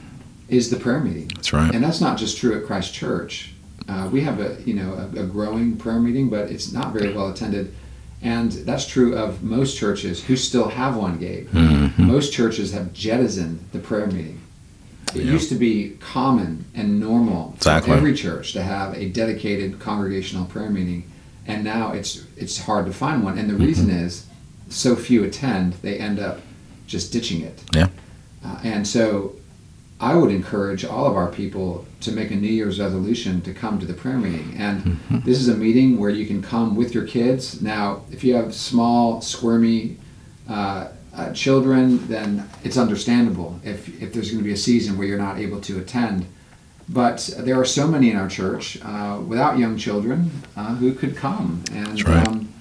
is 0.49 0.71
the 0.71 0.77
prayer 0.77 1.01
meeting. 1.01 1.29
That's 1.35 1.53
right. 1.53 1.75
And 1.75 1.83
that's 1.83 2.01
not 2.01 2.17
just 2.17 2.39
true 2.39 2.57
at 2.57 2.65
Christ 2.65 2.95
Church. 2.95 3.55
Uh, 3.91 4.09
we 4.09 4.21
have 4.21 4.41
a 4.41 4.57
you 4.65 4.75
know 4.75 4.93
a, 4.95 5.23
a, 5.23 5.27
growing 5.27 5.77
prayer 5.77 5.99
meeting, 5.99 6.31
but 6.31 6.51
it's 6.51 6.71
not 6.73 6.93
very 6.93 7.13
well 7.13 7.31
attended, 7.31 7.75
and 8.23 8.53
that's 8.53 8.87
true 8.87 9.17
of 9.17 9.43
most 9.43 9.77
churches 9.77 10.23
who 10.25 10.37
still 10.37 10.69
have 10.69 10.97
one. 10.97 11.19
Gabe, 11.19 11.49
mm-hmm. 11.49 12.03
most 12.03 12.33
churches 12.33 12.73
have 12.73 12.93
jettisoned 12.93 13.59
the 13.73 13.79
prayer 13.79 14.07
meeting. 14.07 14.41
It 15.15 15.25
used 15.25 15.49
to 15.49 15.57
be 15.57 15.97
common 15.99 16.67
and 16.73 17.01
normal 17.01 17.55
exactly. 17.57 17.91
for 17.91 17.97
every 17.97 18.15
church 18.15 18.53
to 18.53 18.63
have 18.63 18.97
a 18.97 19.09
dedicated 19.09 19.81
congregational 19.81 20.45
prayer 20.45 20.71
meeting 20.71 21.11
and 21.51 21.65
now 21.65 21.93
it's 21.93 22.25
it's 22.37 22.59
hard 22.59 22.87
to 22.87 22.93
find 22.93 23.23
one. 23.23 23.39
And 23.39 23.49
the 23.49 23.55
mm-hmm. 23.55 23.65
reason 23.65 23.91
is 23.91 24.27
so 24.69 24.95
few 24.97 25.25
attend, 25.25 25.75
they 25.75 25.99
end 25.99 26.19
up 26.19 26.41
just 26.87 27.13
ditching 27.13 27.43
it. 27.43 27.63
Yeah. 27.75 27.89
Uh, 28.45 28.59
and 28.63 28.87
so 28.87 29.37
I 30.01 30.15
would 30.15 30.31
encourage 30.31 30.85
all 30.85 31.07
of 31.07 31.15
our 31.15 31.31
people 31.31 31.87
to 32.01 32.11
make 32.11 32.31
a 32.31 32.35
New 32.35 32.49
Year's 32.49 32.81
resolution 32.81 33.43
to 33.43 33.53
come 33.53 33.79
to 33.79 33.87
the 33.87 33.93
prayer 33.93 34.17
meeting. 34.17 34.55
And 34.57 34.99
this 35.25 35.39
is 35.39 35.49
a 35.49 35.55
meeting 35.55 35.99
where 35.99 36.09
you 36.09 36.27
can 36.27 36.41
come 36.43 36.75
with 36.75 36.95
your 36.95 37.07
kids. 37.07 37.61
Now, 37.61 38.03
if 38.11 38.25
you 38.25 38.35
have 38.35 38.55
small, 38.55 39.21
squirmy 39.21 39.99
uh, 40.49 40.89
uh, 41.15 41.33
children, 41.35 42.09
then 42.09 42.49
it's 42.65 42.79
understandable 42.79 43.61
if, 43.63 44.01
if 44.03 44.15
there's 44.15 44.31
going 44.31 44.43
to 44.43 44.45
be 44.45 44.55
a 44.55 44.57
season 44.57 44.97
where 44.97 45.07
you're 45.07 45.19
not 45.19 45.39
able 45.39 45.61
to 45.61 45.79
attend. 45.79 46.27
But 46.89 47.31
there 47.37 47.61
are 47.61 47.65
so 47.67 47.87
many 47.87 48.11
in 48.11 48.17
our 48.17 48.29
church 48.29 48.79
uh, 48.83 49.21
without 49.25 49.59
young 49.59 49.77
children 49.77 50.31
uh, 50.57 50.77
who 50.77 50.95
could 50.95 51.15
come. 51.15 51.63
And, 51.73 52.09
right. 52.09 52.27
um, 52.27 52.53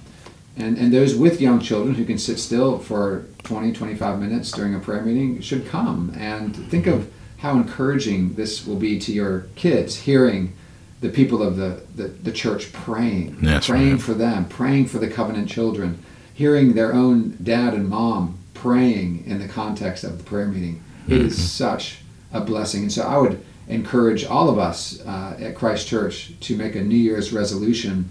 and, 0.56 0.76
and 0.76 0.92
those 0.92 1.14
with 1.14 1.40
young 1.40 1.58
children 1.58 1.94
who 1.94 2.04
can 2.04 2.18
sit 2.18 2.38
still 2.38 2.78
for 2.78 3.24
20, 3.44 3.72
25 3.72 4.20
minutes 4.20 4.52
during 4.52 4.74
a 4.74 4.78
prayer 4.78 5.02
meeting 5.02 5.40
should 5.40 5.66
come. 5.66 6.12
And 6.16 6.54
think 6.70 6.86
of 6.86 7.10
how 7.40 7.56
encouraging 7.56 8.34
this 8.34 8.66
will 8.66 8.76
be 8.76 8.98
to 8.98 9.12
your 9.12 9.46
kids 9.56 9.96
hearing 9.96 10.52
the 11.00 11.08
people 11.08 11.42
of 11.42 11.56
the, 11.56 11.82
the, 11.94 12.08
the 12.08 12.32
church 12.32 12.72
praying, 12.72 13.38
That's 13.40 13.66
praying 13.66 13.92
right. 13.92 14.02
for 14.02 14.12
them, 14.12 14.44
praying 14.44 14.86
for 14.86 14.98
the 14.98 15.08
covenant 15.08 15.48
children, 15.48 16.02
hearing 16.34 16.74
their 16.74 16.92
own 16.92 17.38
dad 17.42 17.72
and 17.72 17.88
mom 17.88 18.38
praying 18.52 19.24
in 19.26 19.38
the 19.38 19.48
context 19.48 20.04
of 20.04 20.18
the 20.18 20.24
prayer 20.24 20.46
meeting. 20.46 20.82
It 21.08 21.12
mm-hmm. 21.12 21.26
is 21.26 21.50
such 21.50 22.00
a 22.32 22.42
blessing. 22.42 22.82
And 22.82 22.92
so 22.92 23.02
I 23.02 23.16
would 23.16 23.42
encourage 23.68 24.24
all 24.24 24.50
of 24.50 24.58
us 24.58 25.00
uh, 25.06 25.38
at 25.40 25.54
Christ 25.54 25.88
Church 25.88 26.32
to 26.40 26.56
make 26.56 26.74
a 26.74 26.82
New 26.82 26.96
Year's 26.96 27.32
resolution 27.32 28.10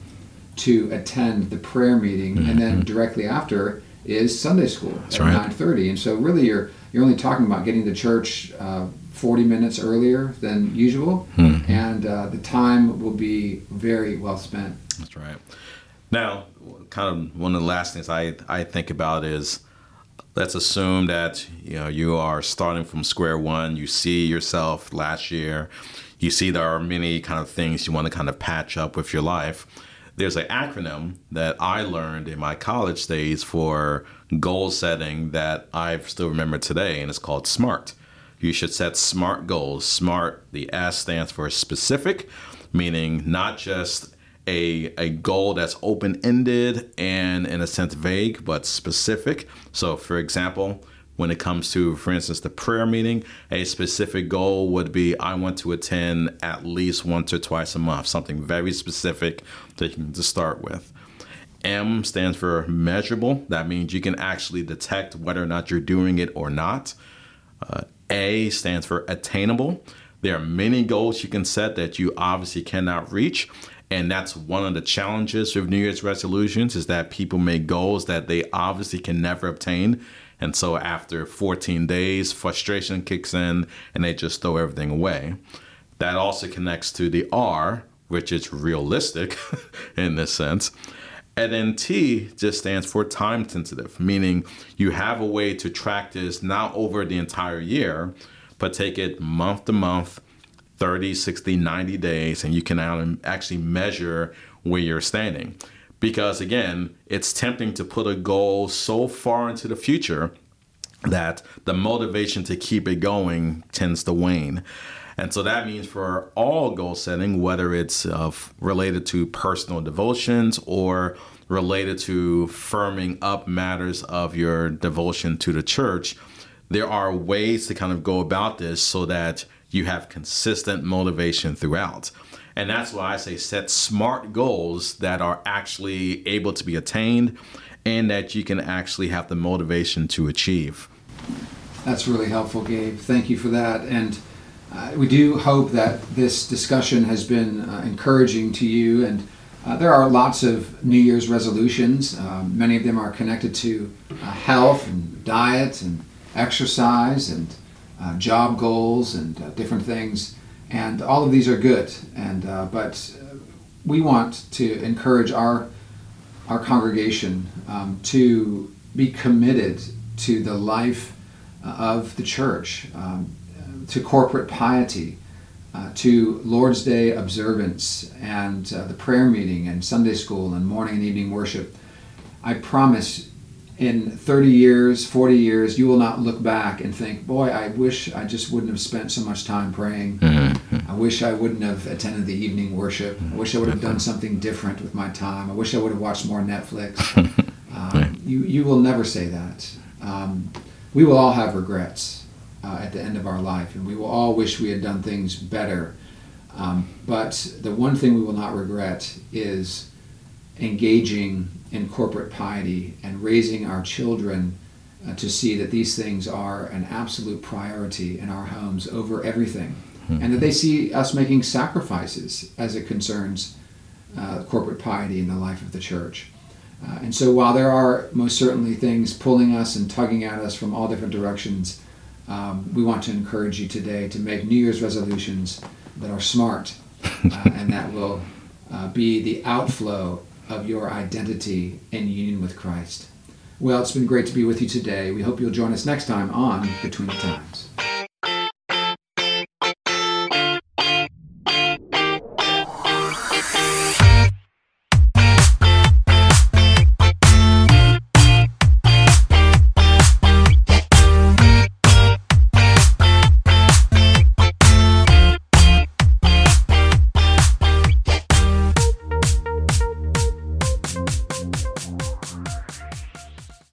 to 0.57 0.91
attend 0.91 1.51
the 1.51 1.57
prayer 1.57 1.97
meeting, 1.97 2.35
mm-hmm. 2.35 2.49
and 2.49 2.59
then 2.59 2.79
directly 2.81 3.27
after 3.27 3.81
is 4.05 4.39
Sunday 4.39 4.67
school 4.67 4.91
That's 4.91 5.15
at 5.15 5.21
right. 5.21 5.33
nine 5.33 5.51
thirty. 5.51 5.89
And 5.89 5.99
so 5.99 6.15
really, 6.15 6.47
you're 6.47 6.71
you're 6.91 7.03
only 7.03 7.15
talking 7.15 7.45
about 7.45 7.63
getting 7.65 7.85
to 7.85 7.93
church 7.93 8.51
uh, 8.59 8.87
forty 9.19 9.43
minutes 9.43 9.79
earlier 9.79 10.33
than 10.39 10.75
usual, 10.75 11.27
mm-hmm. 11.37 11.71
and 11.71 12.05
uh, 12.05 12.27
the 12.27 12.37
time 12.37 12.99
will 12.99 13.13
be 13.13 13.57
very 13.69 14.17
well 14.17 14.37
spent. 14.37 14.75
That's 14.97 15.15
right. 15.15 15.37
Now, 16.11 16.45
kind 16.89 17.31
of 17.31 17.39
one 17.39 17.55
of 17.55 17.61
the 17.61 17.67
last 17.67 17.93
things 17.93 18.09
I 18.09 18.35
I 18.47 18.63
think 18.63 18.89
about 18.89 19.23
is 19.23 19.59
let's 20.35 20.55
assume 20.55 21.07
that 21.07 21.47
you 21.63 21.75
know 21.75 21.87
you 21.87 22.15
are 22.15 22.41
starting 22.41 22.85
from 22.85 23.03
square 23.03 23.37
one. 23.37 23.75
You 23.75 23.87
see 23.87 24.25
yourself 24.25 24.93
last 24.93 25.31
year. 25.31 25.69
You 26.19 26.31
see 26.31 26.49
there 26.51 26.67
are 26.67 26.79
many 26.79 27.21
kind 27.21 27.39
of 27.39 27.49
things 27.49 27.87
you 27.87 27.93
want 27.93 28.05
to 28.05 28.11
kind 28.11 28.27
of 28.27 28.39
patch 28.39 28.77
up 28.77 28.97
with 28.97 29.13
your 29.13 29.21
life 29.21 29.65
there's 30.19 30.35
an 30.35 30.45
acronym 30.47 31.15
that 31.31 31.55
I 31.61 31.81
learned 31.81 32.27
in 32.27 32.37
my 32.39 32.53
college 32.53 33.07
days 33.07 33.41
for 33.41 34.05
goal 34.37 34.69
setting 34.69 35.31
that 35.31 35.69
I 35.73 35.97
still 35.99 36.27
remember 36.27 36.57
today, 36.57 36.99
and 36.99 37.09
it's 37.09 37.17
called 37.17 37.47
SMART. 37.47 37.93
You 38.39 38.53
should 38.53 38.73
set 38.73 38.95
SMART 38.95 39.47
goals. 39.47 39.85
SMART, 39.85 40.47
the 40.51 40.71
S 40.73 40.97
stands 40.97 41.31
for 41.31 41.49
specific, 41.49 42.29
meaning 42.71 43.23
not 43.25 43.57
just 43.57 44.15
a, 44.47 44.93
a 44.97 45.09
goal 45.09 45.53
that's 45.53 45.75
open 45.81 46.19
ended 46.23 46.93
and 46.97 47.45
in 47.45 47.61
a 47.61 47.67
sense 47.67 47.93
vague, 47.93 48.45
but 48.45 48.65
specific. 48.65 49.47
So, 49.71 49.97
for 49.97 50.17
example, 50.17 50.83
when 51.17 51.31
it 51.31 51.37
comes 51.37 51.71
to, 51.73 51.97
for 51.97 52.11
instance, 52.13 52.39
the 52.39 52.49
prayer 52.49 52.85
meeting, 52.85 53.25
a 53.51 53.65
specific 53.65 54.29
goal 54.29 54.69
would 54.69 54.93
be 54.93 55.19
I 55.19 55.33
want 55.33 55.57
to 55.59 55.73
attend 55.73 56.37
at 56.41 56.65
least 56.65 57.03
once 57.03 57.33
or 57.33 57.39
twice 57.39 57.75
a 57.75 57.79
month, 57.79 58.07
something 58.07 58.41
very 58.41 58.71
specific 58.71 59.43
that 59.77 59.89
you 59.89 59.95
can 59.95 60.13
to 60.13 60.23
start 60.23 60.61
with. 60.61 60.93
M 61.61 62.05
stands 62.05 62.37
for 62.37 62.65
measurable. 62.69 63.43
That 63.49 63.67
means 63.67 63.93
you 63.93 63.99
can 63.99 64.15
actually 64.15 64.63
detect 64.63 65.15
whether 65.15 65.43
or 65.43 65.45
not 65.45 65.69
you're 65.69 65.81
doing 65.81 66.19
it 66.19 66.31
or 66.35 66.49
not. 66.49 66.93
Uh, 67.61 67.81
a 68.09 68.49
stands 68.49 68.85
for 68.85 69.05
attainable. 69.07 69.83
There 70.21 70.35
are 70.35 70.45
many 70.45 70.83
goals 70.83 71.23
you 71.23 71.29
can 71.29 71.45
set 71.45 71.75
that 71.75 71.99
you 71.99 72.13
obviously 72.17 72.61
cannot 72.61 73.11
reach. 73.11 73.49
And 73.91 74.11
that's 74.11 74.35
one 74.35 74.65
of 74.65 74.73
the 74.73 74.81
challenges 74.81 75.55
with 75.55 75.69
New 75.69 75.77
Year's 75.77 76.03
resolutions 76.03 76.75
is 76.75 76.85
that 76.87 77.09
people 77.09 77.39
make 77.39 77.65
goals 77.65 78.05
that 78.05 78.27
they 78.27 78.43
obviously 78.51 78.99
can 78.99 79.21
never 79.21 79.47
obtain. 79.47 80.05
And 80.39 80.55
so 80.55 80.77
after 80.77 81.25
14 81.25 81.87
days, 81.87 82.31
frustration 82.31 83.01
kicks 83.01 83.33
in 83.33 83.67
and 83.93 84.03
they 84.03 84.13
just 84.13 84.41
throw 84.41 84.57
everything 84.57 84.91
away. 84.91 85.35
That 85.97 86.15
also 86.15 86.47
connects 86.47 86.91
to 86.93 87.09
the 87.09 87.27
R, 87.31 87.83
which 88.07 88.31
is 88.31 88.53
realistic 88.53 89.37
in 89.97 90.15
this 90.15 90.33
sense. 90.33 90.71
And 91.35 91.53
then 91.53 91.75
T 91.75 92.29
just 92.35 92.59
stands 92.59 92.91
for 92.91 93.05
time 93.05 93.47
sensitive, 93.47 93.99
meaning 93.99 94.43
you 94.75 94.91
have 94.91 95.21
a 95.21 95.25
way 95.25 95.53
to 95.55 95.69
track 95.69 96.11
this 96.11 96.43
not 96.43 96.73
over 96.75 97.05
the 97.05 97.17
entire 97.17 97.59
year, 97.59 98.13
but 98.57 98.73
take 98.73 98.97
it 98.97 99.21
month 99.21 99.65
to 99.65 99.71
month, 99.71 100.19
30, 100.77 101.13
60, 101.13 101.55
90 101.55 101.97
days, 101.97 102.43
and 102.43 102.53
you 102.53 102.61
can 102.61 103.19
actually 103.23 103.57
measure 103.57 104.35
where 104.63 104.81
you're 104.81 105.01
standing 105.01 105.55
because 105.99 106.39
again, 106.39 106.95
it's 107.05 107.33
tempting 107.33 107.73
to 107.75 107.83
put 107.83 108.07
a 108.07 108.15
goal 108.15 108.67
so 108.67 109.07
far 109.07 109.49
into 109.49 109.67
the 109.67 109.75
future 109.75 110.31
that 111.03 111.41
the 111.65 111.73
motivation 111.73 112.43
to 112.45 112.55
keep 112.55 112.87
it 112.87 112.97
going 112.97 113.63
tends 113.71 114.03
to 114.03 114.13
wane. 114.13 114.63
And 115.19 115.33
so 115.33 115.43
that 115.43 115.67
means 115.67 115.85
for 115.85 116.31
all 116.35 116.71
goal 116.71 116.95
setting, 116.95 117.41
whether 117.41 117.73
it's 117.73 118.05
uh, 118.05 118.31
related 118.61 119.05
to 119.07 119.25
personal 119.25 119.81
devotions 119.81 120.61
or 120.65 121.17
related 121.49 121.97
to 121.99 122.47
firming 122.47 123.17
up 123.21 123.45
matters 123.45 124.01
of 124.03 124.35
your 124.37 124.69
devotion 124.69 125.37
to 125.39 125.51
the 125.51 125.61
church, 125.61 126.15
there 126.69 126.89
are 126.89 127.13
ways 127.13 127.67
to 127.67 127.73
kind 127.73 127.91
of 127.91 128.01
go 128.01 128.21
about 128.21 128.59
this 128.59 128.81
so 128.81 129.05
that 129.07 129.43
you 129.69 129.85
have 129.85 130.07
consistent 130.07 130.83
motivation 130.83 131.53
throughout. 131.53 132.11
And 132.55 132.69
that's 132.69 132.93
why 132.93 133.13
I 133.13 133.17
say 133.17 133.35
set 133.35 133.69
smart 133.69 134.31
goals 134.31 134.95
that 134.95 135.21
are 135.21 135.41
actually 135.45 136.25
able 136.27 136.53
to 136.53 136.63
be 136.63 136.77
attained 136.77 137.37
and 137.85 138.09
that 138.09 138.35
you 138.35 138.45
can 138.45 138.59
actually 138.59 139.09
have 139.09 139.27
the 139.27 139.35
motivation 139.35 140.07
to 140.09 140.27
achieve. 140.29 140.87
That's 141.83 142.07
really 142.07 142.29
helpful, 142.29 142.61
Gabe. 142.61 142.97
Thank 142.97 143.29
you 143.29 143.37
for 143.37 143.49
that. 143.49 143.81
And 143.81 144.17
uh, 144.73 144.93
we 144.95 145.07
do 145.07 145.37
hope 145.37 145.71
that 145.71 146.01
this 146.15 146.47
discussion 146.47 147.03
has 147.05 147.23
been 147.23 147.61
uh, 147.61 147.81
encouraging 147.85 148.51
to 148.53 148.67
you. 148.67 149.05
And 149.05 149.27
uh, 149.65 149.77
there 149.77 149.93
are 149.93 150.09
lots 150.09 150.43
of 150.43 150.83
New 150.85 150.97
Year's 150.99 151.27
resolutions. 151.27 152.17
Um, 152.17 152.57
many 152.57 152.75
of 152.75 152.83
them 152.83 152.97
are 152.97 153.11
connected 153.11 153.55
to 153.55 153.93
uh, 154.11 154.15
health 154.15 154.87
and 154.87 155.23
diet 155.23 155.81
and 155.81 156.03
exercise 156.35 157.29
and 157.29 157.53
uh, 158.01 158.17
job 158.17 158.57
goals 158.57 159.15
and 159.15 159.55
different 159.55 159.83
things 159.83 160.35
and 160.69 161.01
all 161.01 161.23
of 161.23 161.31
these 161.31 161.47
are 161.47 161.57
good. 161.57 161.91
And 162.15 162.43
but 162.71 163.15
we 163.85 164.01
want 164.01 164.45
to 164.51 164.81
encourage 164.83 165.31
our 165.31 165.67
our 166.47 166.59
congregation 166.59 167.47
um, 167.67 167.99
to 168.03 168.73
be 168.95 169.11
committed 169.11 169.81
to 170.17 170.43
the 170.43 170.53
life 170.53 171.15
of 171.63 172.15
the 172.15 172.23
church, 172.23 172.87
um, 172.95 173.35
to 173.89 174.01
corporate 174.01 174.47
piety, 174.47 175.17
uh, 175.73 175.91
to 175.95 176.41
Lord's 176.43 176.83
Day 176.83 177.11
observance, 177.11 178.11
and 178.21 178.71
uh, 178.73 178.85
the 178.85 178.93
prayer 178.93 179.25
meeting, 179.25 179.67
and 179.67 179.83
Sunday 179.83 180.13
school, 180.13 180.53
and 180.53 180.65
morning 180.65 180.95
and 180.95 181.03
evening 181.03 181.31
worship. 181.31 181.75
I 182.43 182.55
promise 182.55 183.29
in 183.77 184.11
30 184.11 184.49
years, 184.49 185.05
40 185.05 185.37
years, 185.37 185.79
you 185.79 185.87
will 185.87 185.97
not 185.97 186.19
look 186.19 186.43
back 186.43 186.81
and 186.81 186.93
think, 186.93 187.25
boy, 187.25 187.47
I 187.47 187.69
wish 187.69 188.13
I 188.13 188.25
just 188.25 188.51
wouldn't 188.51 188.69
have 188.69 188.79
spent 188.79 189.11
so 189.11 189.21
much 189.21 189.45
time 189.45 189.73
praying. 189.73 190.19
Mm-hmm. 190.19 190.91
I 190.91 190.93
wish 190.95 191.23
I 191.23 191.33
wouldn't 191.33 191.61
have 191.61 191.87
attended 191.87 192.25
the 192.25 192.33
evening 192.33 192.75
worship. 192.75 193.19
I 193.21 193.35
wish 193.35 193.55
I 193.55 193.59
would 193.59 193.69
have 193.69 193.79
done 193.81 193.99
something 193.99 194.39
different 194.39 194.81
with 194.81 194.93
my 194.93 195.09
time. 195.09 195.49
I 195.49 195.53
wish 195.53 195.73
I 195.73 195.77
would 195.77 195.93
have 195.93 196.01
watched 196.01 196.25
more 196.25 196.41
Netflix. 196.41 197.17
um, 197.73 198.17
you, 198.25 198.39
you 198.39 198.65
will 198.65 198.79
never 198.79 199.05
say 199.05 199.27
that. 199.27 199.71
Um, 200.01 200.51
we 200.93 201.05
will 201.05 201.17
all 201.17 201.33
have 201.33 201.55
regrets 201.55 202.18
uh, 202.63 202.79
at 202.81 202.93
the 202.93 203.01
end 203.01 203.17
of 203.17 203.27
our 203.27 203.41
life, 203.41 203.75
and 203.75 203.85
we 203.85 203.95
will 203.95 204.05
all 204.05 204.33
wish 204.33 204.59
we 204.59 204.69
had 204.69 204.81
done 204.81 205.01
things 205.01 205.35
better. 205.35 205.95
Um, 206.55 206.89
but 207.05 207.53
the 207.61 207.71
one 207.71 207.95
thing 207.95 208.15
we 208.15 208.21
will 208.21 208.33
not 208.33 208.55
regret 208.55 209.17
is 209.31 209.89
engaging 210.59 211.49
in 211.71 211.87
corporate 211.87 212.31
piety 212.31 212.97
and 213.03 213.23
raising 213.23 213.65
our 213.65 213.81
children 213.81 214.57
uh, 215.07 215.15
to 215.15 215.29
see 215.29 215.55
that 215.57 215.71
these 215.71 215.95
things 215.95 216.27
are 216.27 216.65
an 216.67 216.85
absolute 216.85 217.41
priority 217.41 218.19
in 218.19 218.29
our 218.29 218.45
homes 218.45 218.87
over 218.87 219.23
everything. 219.23 219.75
Mm-hmm. 220.03 220.23
And 220.23 220.33
that 220.33 220.39
they 220.39 220.51
see 220.51 220.93
us 220.93 221.13
making 221.13 221.43
sacrifices 221.43 222.51
as 222.57 222.75
it 222.75 222.87
concerns 222.87 223.55
uh, 224.17 224.43
corporate 224.43 224.79
piety 224.79 225.19
in 225.19 225.27
the 225.27 225.35
life 225.35 225.61
of 225.61 225.71
the 225.71 225.79
church. 225.79 226.31
Uh, 226.83 226.99
and 227.03 227.13
so, 227.13 227.31
while 227.31 227.53
there 227.53 227.69
are 227.69 228.07
most 228.13 228.37
certainly 228.37 228.73
things 228.73 229.13
pulling 229.13 229.55
us 229.55 229.75
and 229.75 229.91
tugging 229.91 230.23
at 230.23 230.39
us 230.39 230.55
from 230.55 230.73
all 230.73 230.87
different 230.87 231.13
directions, 231.13 231.81
um, 232.29 232.73
we 232.73 232.83
want 232.83 233.03
to 233.03 233.11
encourage 233.11 233.59
you 233.59 233.67
today 233.67 234.07
to 234.07 234.19
make 234.19 234.45
New 234.45 234.55
Year's 234.55 234.81
resolutions 234.81 235.61
that 235.97 236.11
are 236.11 236.21
smart 236.21 236.75
uh, 237.03 237.41
and 237.53 237.73
that 237.73 237.91
will 237.91 238.21
uh, 238.71 238.87
be 238.89 239.21
the 239.21 239.43
outflow 239.45 240.23
of 240.47 240.69
your 240.69 240.91
identity 240.91 241.79
in 241.91 242.07
union 242.07 242.41
with 242.41 242.55
Christ. 242.55 243.07
Well, 243.59 243.81
it's 243.81 243.91
been 243.91 244.05
great 244.05 244.25
to 244.27 244.33
be 244.33 244.45
with 244.45 244.61
you 244.61 244.69
today. 244.69 245.11
We 245.11 245.21
hope 245.21 245.39
you'll 245.39 245.51
join 245.51 245.73
us 245.73 245.85
next 245.85 246.05
time 246.05 246.33
on 246.33 246.69
Between 246.81 247.07
the 247.07 247.15
Times. 247.15 247.48